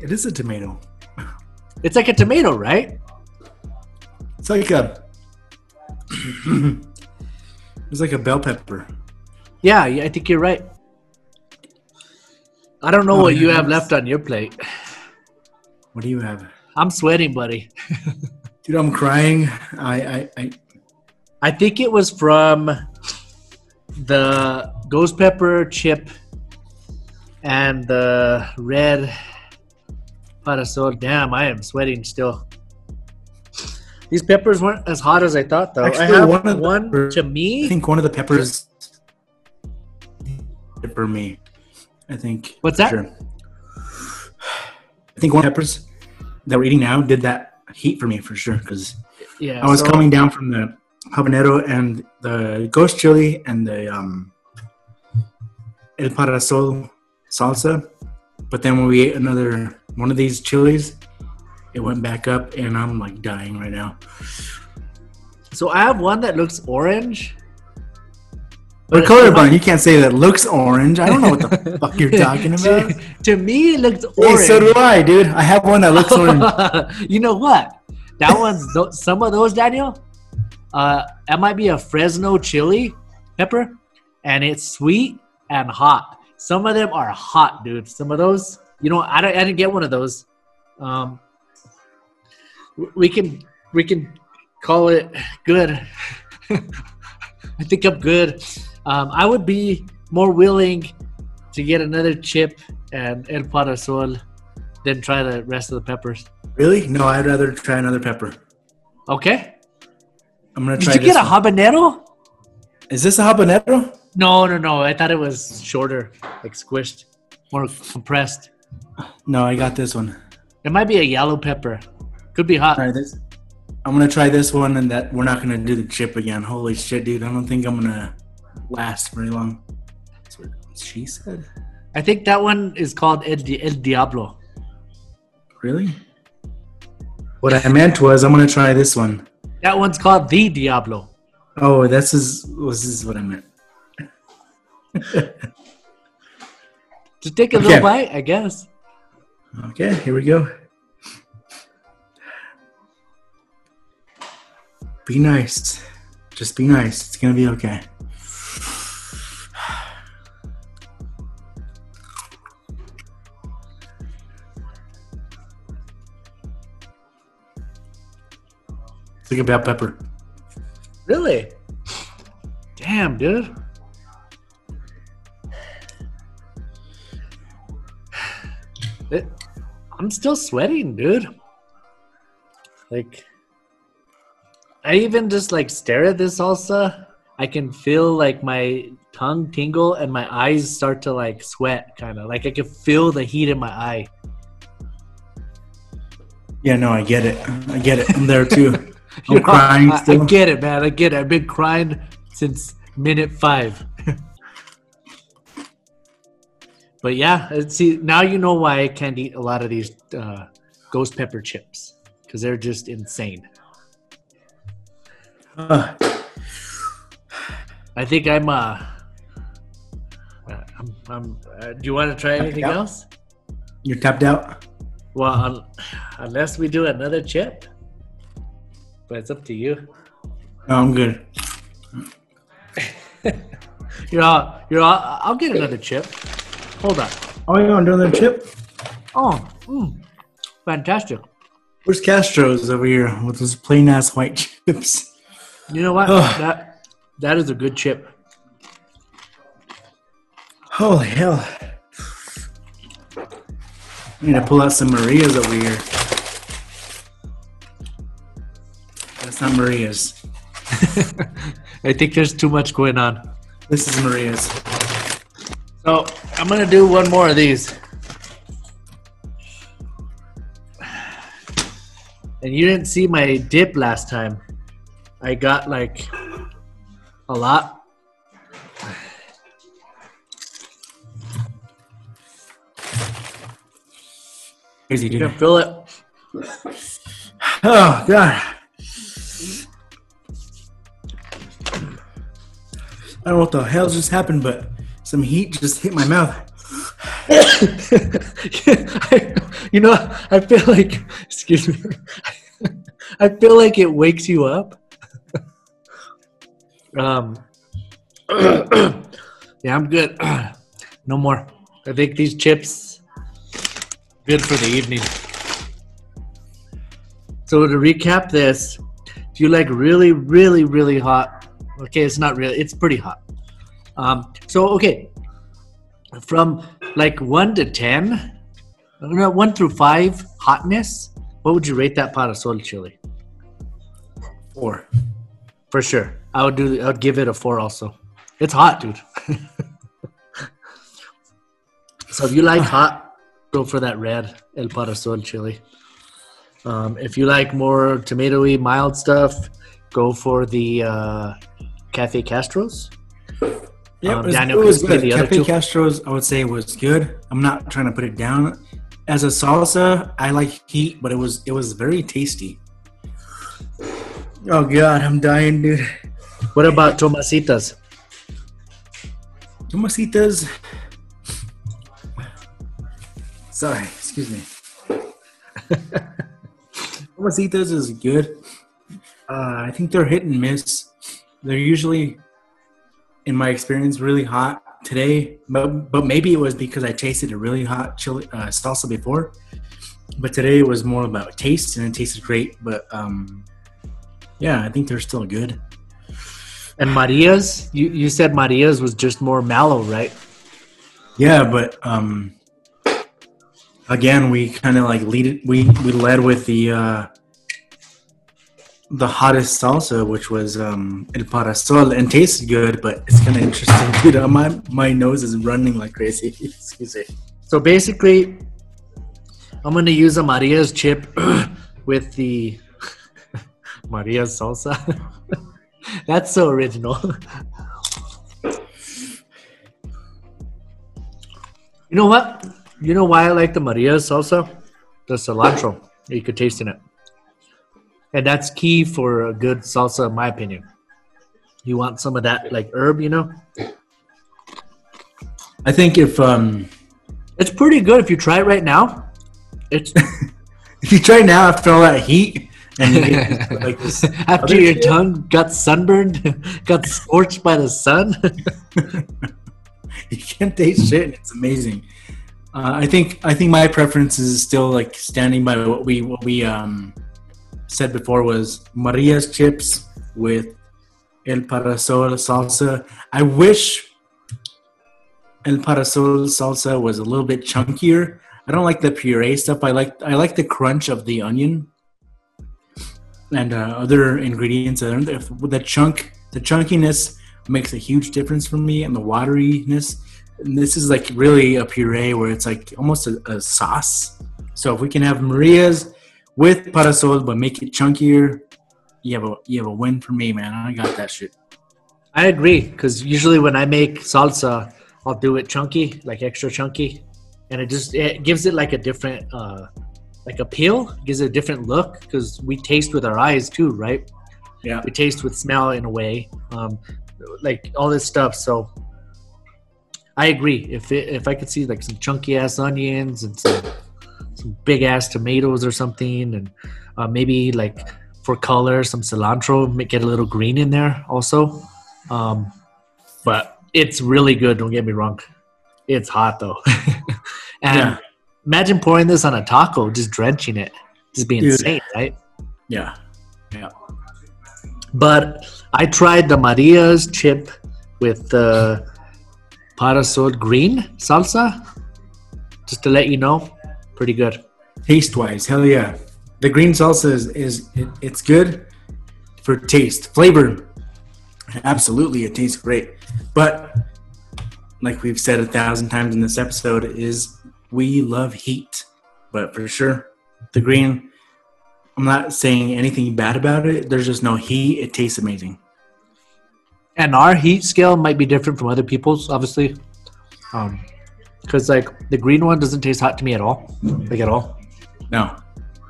[0.00, 0.78] It is a tomato.
[1.82, 3.00] it's like a tomato, right?
[4.38, 5.02] It's like a.
[7.90, 8.86] it's like a bell pepper.
[9.64, 10.60] Yeah, I think you're right.
[12.82, 14.54] I don't know Oh, what you have left on your plate.
[15.94, 16.44] What do you have,
[16.76, 17.70] I'm sweating, buddy.
[18.64, 18.76] dude?
[18.76, 19.48] I'm crying.
[19.78, 20.50] I, I, I
[21.40, 22.66] I think it was from
[24.04, 26.08] the ghost pepper chip
[27.42, 29.12] and the red
[30.44, 30.92] parasol.
[30.92, 32.46] Damn, I am sweating still.
[34.10, 35.84] These peppers weren't as hot as I thought, though.
[35.84, 37.68] I Actually, have one the one peppers- to I me.
[37.68, 38.66] think one of the peppers
[40.92, 41.38] for me.
[42.08, 42.58] I think.
[42.60, 42.90] What's that?
[42.90, 43.06] Sure.
[45.16, 45.86] I think one peppers
[46.46, 48.96] that we're eating now did that heat for me for sure because
[49.40, 50.76] Yeah, I was so- coming down from the
[51.14, 54.32] habanero and the ghost chili and the um,
[55.98, 56.90] el parasol
[57.30, 57.88] salsa,
[58.50, 60.96] but then when we ate another one of these chilies,
[61.74, 63.96] it went back up and I'm like dying right now.
[65.52, 67.36] So I have one that looks orange.
[68.88, 70.98] But it's- colorblind, you can't say that looks orange.
[71.00, 72.90] I don't know what the fuck you're talking about.
[72.90, 74.40] to, to me, it looks Hey, orange.
[74.46, 75.28] so do I, dude.
[75.28, 76.44] I have one that looks orange.
[77.10, 77.80] you know what?
[78.18, 79.98] That one's tho- some of those, Daniel.
[80.72, 82.94] Uh, that might be a Fresno chili
[83.38, 83.72] pepper,
[84.22, 85.18] and it's sweet
[85.50, 86.18] and hot.
[86.36, 87.88] Some of them are hot, dude.
[87.88, 90.26] Some of those, you know, I, don't, I didn't get one of those.
[90.78, 91.18] Um,
[92.96, 93.40] we can
[93.72, 94.12] we can
[94.62, 95.08] call it
[95.44, 95.80] good.
[96.50, 98.44] I think I'm good.
[98.86, 100.84] Um, I would be more willing
[101.52, 102.60] to get another chip
[102.92, 104.16] and El Parasol
[104.84, 106.26] than try the rest of the peppers.
[106.56, 106.86] Really?
[106.86, 108.34] No, I'd rather try another pepper.
[109.08, 109.56] Okay.
[110.56, 110.92] I'm gonna try.
[110.92, 111.42] Did you this get a one.
[111.42, 112.06] habanero?
[112.90, 113.98] Is this a habanero?
[114.16, 114.82] No, no, no.
[114.82, 116.12] I thought it was shorter,
[116.42, 117.06] like squished,
[117.52, 118.50] more compressed.
[119.26, 120.16] No, I got this one.
[120.62, 121.80] It might be a yellow pepper.
[122.34, 122.76] Could be hot.
[122.76, 123.18] Try this.
[123.84, 126.42] I'm gonna try this one, and that we're not gonna do the chip again.
[126.42, 127.22] Holy shit, dude!
[127.22, 128.14] I don't think I'm gonna
[128.70, 129.62] last very long.
[130.22, 131.44] That's what she said.
[131.94, 134.38] I think that one is called El, Di- El Diablo.
[135.62, 135.88] Really?
[137.40, 139.28] What I meant was, I'm gonna try this one.
[139.62, 141.08] That one's called the Diablo.
[141.58, 143.44] Oh, this is this is what I meant.
[147.20, 147.66] Just take a Okay.
[147.66, 148.66] little bite, I guess.
[149.70, 150.50] Okay, here we go.
[155.06, 155.82] Be nice.
[156.34, 157.06] Just be nice.
[157.08, 157.80] It's gonna be okay.
[169.34, 169.98] It's like a bell pepper.
[171.06, 171.50] Really?
[172.76, 173.52] Damn, dude.
[179.10, 179.26] It,
[179.98, 181.26] I'm still sweating, dude.
[182.90, 183.24] Like,
[184.84, 187.06] I even just like stare at this salsa.
[187.36, 192.20] I can feel like my tongue tingle and my eyes start to like sweat, kind
[192.20, 194.06] of like I can feel the heat in my eye.
[196.62, 197.36] Yeah, no, I get it.
[197.68, 198.16] I get it.
[198.16, 198.90] I'm there too.
[199.28, 200.84] I'm know, crying I, I get it, man.
[200.84, 201.18] I get it.
[201.18, 202.00] I've been crying
[202.32, 203.84] since minute five.
[207.02, 209.92] but yeah, uh, see, now you know why I can't eat a lot of these
[210.14, 210.46] uh,
[210.90, 211.94] ghost pepper chips
[212.24, 213.48] because they're just insane.
[215.56, 215.94] Uh,
[217.96, 218.48] I think I'm.
[218.48, 218.84] Uh,
[220.48, 220.96] uh, I'm.
[221.08, 223.06] I'm uh, do you want to try anything else?
[223.84, 224.66] you're tapped out.
[225.14, 225.64] Well, un-
[226.18, 227.66] unless we do another chip,
[229.08, 229.88] but it's up to you.
[230.68, 231.24] No, I'm good.
[234.10, 234.60] You're all.
[234.70, 235.18] You're all.
[235.22, 236.06] I'll get another chip.
[236.80, 237.08] Hold on.
[237.46, 238.46] Oh, you want another chip?
[239.14, 240.02] Oh, mm,
[240.64, 241.20] fantastic.
[241.84, 244.36] Where's Castro's over here with those plain ass white
[244.66, 245.12] chips?
[245.72, 246.08] You know what?
[246.38, 246.86] That
[247.20, 248.08] that is a good chip.
[250.70, 251.46] Holy hell.
[253.16, 253.26] I
[254.20, 255.78] need to pull out some Maria's over here.
[259.40, 260.24] Not Maria's.
[261.84, 263.30] I think there's too much going on.
[263.68, 264.46] This is Maria's.
[265.84, 266.06] So
[266.36, 267.74] I'm gonna do one more of these.
[272.42, 274.38] And you didn't see my dip last time.
[275.22, 276.06] I got like
[277.28, 277.82] a lot.
[284.88, 285.38] Crazy, You can dude.
[285.38, 285.68] feel it.
[287.64, 288.42] Oh god.
[293.24, 294.68] I don't know what the hell just happened, but
[295.02, 296.36] some heat just hit my mouth.
[299.72, 299.94] you know,
[300.30, 301.90] I feel like, excuse me,
[303.18, 304.78] I feel like it wakes you up.
[306.98, 307.34] um,
[308.30, 310.18] yeah, I'm good.
[311.06, 311.46] no more.
[311.86, 313.00] I think these chips
[314.26, 315.00] good for the evening.
[317.46, 318.78] So to recap this,
[319.32, 321.43] if you like really, really, really hot,
[321.80, 322.50] okay, it's not real.
[322.50, 323.22] it's pretty hot.
[323.96, 325.10] Um, so okay,
[326.20, 326.66] from
[326.96, 328.38] like one to ten,
[329.00, 331.10] no, one through five hotness,
[331.42, 332.98] what would you rate that Parasol chili?
[334.54, 334.88] Four.
[335.70, 336.80] For sure, I would do.
[336.80, 337.58] I would give it a four.
[337.58, 337.96] Also,
[338.38, 339.00] it's hot, dude.
[342.08, 343.16] so if you like hot,
[343.50, 345.60] go for that red El Parasol chili.
[346.64, 349.50] Um, if you like more tomatoey, mild stuff,
[349.92, 351.34] go for the uh,
[351.94, 352.90] Cafe Castros.
[354.02, 355.00] Yeah, Um, it was, Daniel, it was good.
[355.00, 355.44] see the other Cafe two?
[355.44, 357.16] Castro's, I would say, was good.
[357.30, 358.62] I'm not trying to put it down.
[359.08, 362.58] As a salsa, I like heat, but it was it was very tasty.
[364.50, 365.86] Oh god, I'm dying, dude.
[366.54, 367.74] What about Tomasitas?
[369.70, 370.48] Tomasitas.
[373.50, 374.40] Sorry, excuse me.
[377.16, 378.36] Tomasitas is good.
[379.28, 380.90] Uh, I think they're hit and miss.
[381.44, 382.18] They're usually,
[383.26, 385.38] in my experience, really hot today.
[385.48, 389.32] But but maybe it was because I tasted a really hot chili uh, salsa before.
[390.18, 392.56] But today it was more about taste, and it tasted great.
[392.62, 393.44] But um,
[394.38, 395.60] yeah, I think they're still good.
[396.78, 397.70] And Maria's?
[397.72, 400.12] You you said Maria's was just more mallow, right?
[401.18, 402.34] Yeah, but um,
[403.88, 405.46] again, we kind of like lead it.
[405.46, 407.06] We we led with the uh,
[408.90, 412.80] the hottest salsa, which was um, el parasol, and tasted good.
[412.82, 414.30] But it's kind of interesting, dude.
[414.30, 416.28] My my nose is running like crazy.
[416.40, 417.04] Excuse me.
[417.42, 418.38] So basically,
[419.64, 421.06] I'm gonna use a Maria's chip
[421.86, 422.58] with the
[423.88, 424.74] Maria's salsa.
[426.06, 426.98] That's so original.
[431.88, 432.46] you know what?
[432.80, 434.48] You know why I like the Maria's salsa?
[435.06, 436.78] The cilantro you could taste in it,
[438.14, 440.62] and that's key for a good salsa, in my opinion.
[441.64, 443.32] You want some of that like herb, you know?
[445.66, 446.68] I think if um,
[447.38, 449.10] It's pretty good if you try it right now.
[449.70, 449.92] It's
[450.82, 452.48] if you try now after all that heat
[452.78, 456.36] and you get this, like this After your shit- tongue got sunburned,
[456.66, 458.14] got scorched by the sun.
[460.10, 461.02] you can't taste shit.
[461.04, 461.84] and It's amazing.
[462.52, 466.22] Uh, I think I think my preference is still like standing by what we what
[466.24, 466.94] we um,
[467.74, 470.54] said before was Maria's chips with
[471.26, 472.86] El Parasol salsa.
[473.12, 473.90] I wish
[475.44, 478.20] El Parasol salsa was a little bit chunkier.
[478.46, 479.64] I don't like the puree stuff.
[479.64, 481.68] I like I like the crunch of the onion
[483.32, 484.80] and uh, other ingredients.
[484.80, 487.16] The chunk, the chunkiness
[487.48, 489.96] makes a huge difference for me, and the wateriness.
[490.40, 494.22] And this is like really a puree where it's like almost a, a sauce.
[494.54, 495.93] So if we can have Maria's
[496.36, 498.40] with parasol but make it chunkier,
[499.02, 500.52] you have a you have a win for me, man.
[500.52, 501.36] I got that shit.
[502.14, 504.72] I agree because usually when I make salsa,
[505.06, 507.04] I'll do it chunky, like extra chunky,
[507.50, 509.66] and it just it gives it like a different uh
[510.26, 514.10] like appeal, gives it a different look because we taste with our eyes too, right?
[514.62, 514.80] Yeah.
[514.84, 516.78] We taste with smell in a way, um,
[517.42, 518.34] like all this stuff.
[518.34, 518.70] So
[520.16, 520.66] I agree.
[520.70, 523.72] If it, if I could see like some chunky ass onions and some some
[524.64, 526.50] big ass tomatoes or something, and
[526.96, 527.78] uh, maybe like
[528.22, 531.60] for color some cilantro, make get a little green in there also.
[532.10, 532.52] Um,
[533.24, 534.58] but it's really good.
[534.58, 535.18] Don't get me wrong.
[535.88, 536.56] It's hot though,
[537.62, 537.98] and Yeah.
[538.46, 540.72] imagine pouring this on a taco, just drenching it,
[541.14, 541.52] just be Dude.
[541.52, 542.14] insane, right?
[542.68, 542.94] Yeah,
[543.52, 543.68] yeah.
[544.94, 547.50] But I tried the Maria's chip
[548.00, 548.86] with the
[549.76, 551.66] parasol green salsa.
[552.66, 553.53] Just to let you know,
[553.94, 554.44] pretty good.
[554.86, 555.96] Taste wise, hell yeah.
[556.40, 558.66] The green salsa is, is it, it's good
[559.42, 560.12] for taste.
[560.14, 560.68] Flavor,
[561.64, 562.94] absolutely, it tastes great.
[563.34, 563.74] But
[564.82, 567.38] like we've said a thousand times in this episode, is
[567.70, 568.84] we love heat.
[569.32, 570.10] But for sure,
[570.52, 571.10] the green.
[571.96, 573.88] I'm not saying anything bad about it.
[573.88, 574.80] There's just no heat.
[574.80, 575.58] It tastes amazing.
[576.96, 579.76] And our heat scale might be different from other people's, obviously.
[580.52, 580.80] Um,
[581.44, 584.58] because like the green one doesn't taste hot to me at all, like at all.
[585.10, 585.36] No,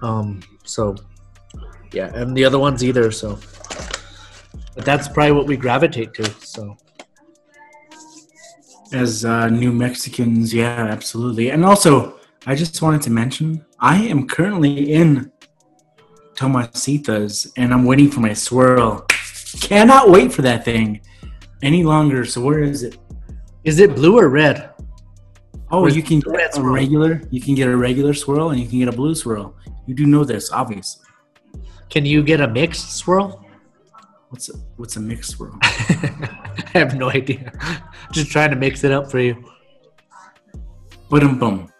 [0.02, 0.96] Um, so
[1.92, 3.10] yeah, and the other ones either.
[3.10, 3.38] So,
[4.74, 6.24] but that's probably what we gravitate to.
[6.40, 6.76] So,
[8.92, 11.50] As uh, New Mexicans, yeah, absolutely.
[11.50, 15.30] And also, I just wanted to mention I am currently in
[16.34, 19.06] Tomasitas and I'm waiting for my swirl.
[19.60, 21.00] Cannot wait for that thing
[21.62, 22.24] any longer.
[22.24, 22.98] So where is it?
[23.64, 24.70] is it blue or red?
[25.74, 27.22] Oh, you can get a regular.
[27.30, 29.54] You can get a regular swirl and you can get a blue swirl.
[29.86, 31.04] You do know this, obviously.
[31.90, 33.44] Can you get a mixed swirl?
[34.30, 35.56] What's a, what's a mixed swirl?
[35.62, 37.52] I have no idea.
[38.12, 39.34] Just trying to mix it up for you.
[41.08, 41.70] Boom, boom.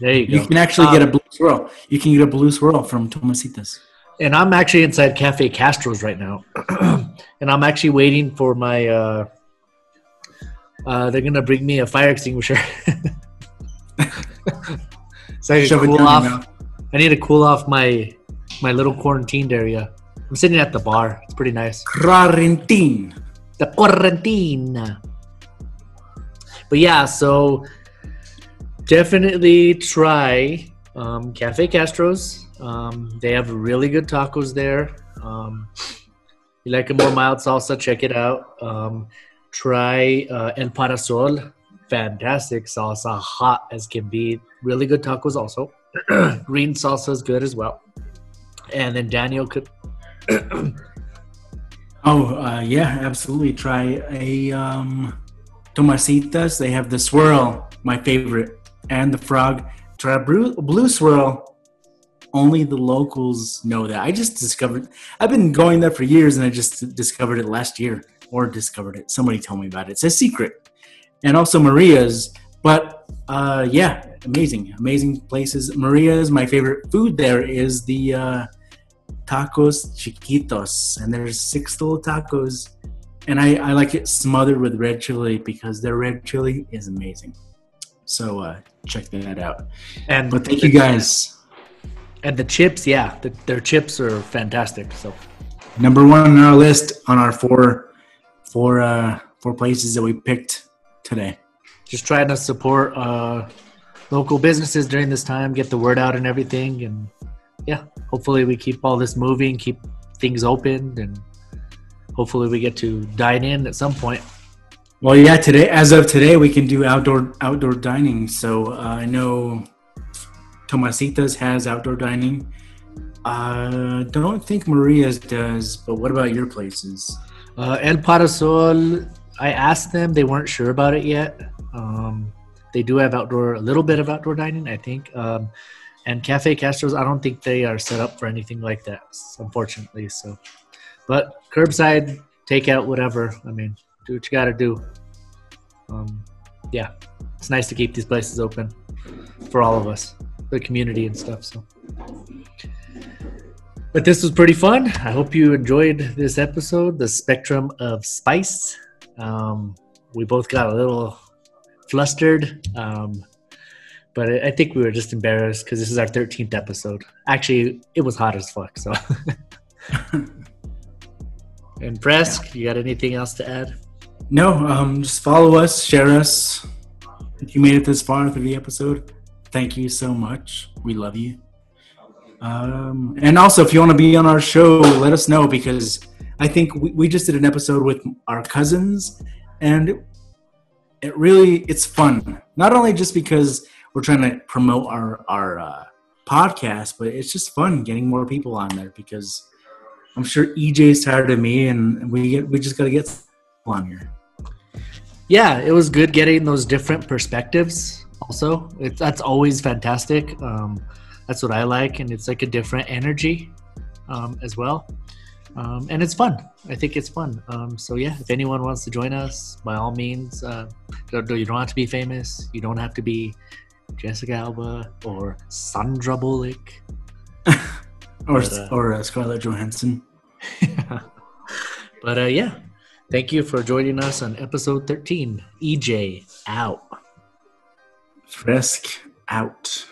[0.00, 0.34] There you go.
[0.34, 1.70] You can actually get a Um, blue swirl.
[1.88, 3.78] You can get a blue swirl from Tomasitas.
[4.20, 6.44] and I'm actually inside Cafe Castro's right now,
[7.40, 8.86] and I'm actually waiting for my.
[8.88, 9.26] Uh,
[10.86, 12.56] uh, they're gonna bring me a fire extinguisher.
[15.40, 16.48] so I cool off.
[16.92, 18.12] I need to cool off my
[18.62, 19.92] my little quarantined area.
[20.28, 21.20] I'm sitting at the bar.
[21.24, 21.82] It's pretty nice.
[21.84, 23.14] Quarantine.
[23.58, 24.98] The quarantine.
[26.70, 27.64] But yeah, so
[28.84, 32.46] definitely try um, Cafe Castro's.
[32.60, 34.96] Um, they have really good tacos there.
[35.22, 35.68] Um,
[36.64, 38.56] you like a more mild salsa, check it out.
[39.54, 41.38] Try uh, El Parasol.
[41.88, 44.40] Fantastic salsa, hot as can be.
[44.62, 45.72] Really good tacos also.
[46.44, 47.80] Green salsa is good as well.
[48.72, 49.68] And then Daniel could.
[52.06, 53.54] Oh, uh, yeah, absolutely.
[53.54, 55.18] Try a um,
[55.74, 56.58] Tomasitas.
[56.58, 58.58] They have the swirl, my favorite,
[58.90, 59.64] and the frog.
[59.96, 61.56] Try blue, blue swirl.
[62.34, 64.02] Only the locals know that.
[64.02, 64.88] I just discovered.
[65.18, 68.96] I've been going there for years, and I just discovered it last year, or discovered
[68.96, 69.10] it.
[69.10, 69.92] Somebody told me about it.
[69.92, 70.68] It's a secret.
[71.22, 72.34] And also Maria's.
[72.62, 75.76] But uh, yeah, amazing, amazing places.
[75.76, 76.30] Maria's.
[76.30, 78.14] My favorite food there is the.
[78.14, 78.46] Uh,
[79.26, 82.68] tacos chiquitos and there's six little tacos
[83.26, 87.34] and I, I like it smothered with red chili because their red chili is amazing
[88.04, 89.68] so uh check that out
[90.08, 91.34] And but thank you guys
[92.24, 94.90] And the chips, yeah, the, their chips are fantastic.
[94.92, 95.12] So
[95.78, 97.92] number one on our list on our four
[98.54, 100.68] four uh four places that we picked
[101.02, 101.36] today.
[101.84, 103.48] Just trying to support uh,
[104.10, 107.08] local businesses during this time, get the word out and everything, and
[107.66, 109.78] yeah, hopefully we keep all this moving, keep
[110.18, 111.20] things open, and
[112.14, 114.22] hopefully we get to dine in at some point.
[115.02, 118.28] well yeah today as of today we can do outdoor outdoor dining.
[118.28, 119.64] So uh, i know
[120.68, 122.36] tomasitas has outdoor dining.
[123.24, 127.00] Uh don't think maria's does but what about your places
[127.56, 129.04] Uh, El Parasol,
[129.38, 131.40] I asked them, they weren't sure about it yet.
[131.72, 132.32] Um,
[132.72, 135.14] they do have outdoor, a little bit of outdoor dining, I think.
[135.14, 135.48] Um,
[136.06, 139.02] and Cafe Castro's, I don't think they are set up for anything like that,
[139.38, 140.08] unfortunately.
[140.08, 140.38] So,
[141.08, 143.34] but curbside, takeout, whatever.
[143.44, 143.76] I mean,
[144.06, 144.82] do what you got to do.
[145.88, 146.24] Um,
[146.72, 146.90] yeah,
[147.38, 148.70] it's nice to keep these places open
[149.50, 150.14] for all of us,
[150.50, 151.44] the community and stuff.
[151.44, 151.64] So.
[153.94, 154.88] But this was pretty fun.
[154.88, 158.76] I hope you enjoyed this episode, the spectrum of spice.
[159.18, 159.76] Um,
[160.14, 161.16] we both got a little
[161.88, 163.24] flustered, um,
[164.12, 167.04] but I think we were just embarrassed because this is our 13th episode.
[167.28, 168.76] Actually, it was hot as fuck.
[168.76, 168.92] So,
[170.12, 173.76] and Presk, you got anything else to add?
[174.28, 176.66] No, um, just follow us, share us.
[177.40, 179.12] If you made it this far through the episode,
[179.52, 180.72] thank you so much.
[180.82, 181.43] We love you.
[182.44, 186.00] Um, and also, if you want to be on our show, let us know because
[186.38, 189.22] I think we, we just did an episode with our cousins,
[189.62, 190.04] and
[191.00, 192.42] it, really it's fun.
[192.56, 195.84] Not only just because we're trying to promote our our uh,
[196.26, 199.48] podcast, but it's just fun getting more people on there because
[200.14, 203.08] I'm sure EJ's tired of me, and we get we just got to get
[203.64, 204.12] on here.
[205.28, 210.78] yeah it was good getting those different perspectives also it, that's always fantastic um,
[211.26, 213.50] that's what i like and it's like a different energy
[214.08, 214.86] um, as well.
[215.56, 216.36] Um, and it's fun.
[216.68, 217.42] I think it's fun.
[217.48, 220.68] Um, so yeah if anyone wants to join us by all means uh,
[221.10, 222.48] don't- you don't have to be famous.
[222.52, 223.32] You don't have to be
[223.96, 226.72] jessica alba or sandra bullock.
[228.26, 230.00] Or But, uh, or uh, Scarlett Johansson.
[232.02, 232.58] but uh, yeah.
[233.12, 236.82] Thank you for joining us on episode 13 ej out.
[238.26, 238.98] Fresk
[239.28, 239.86] out.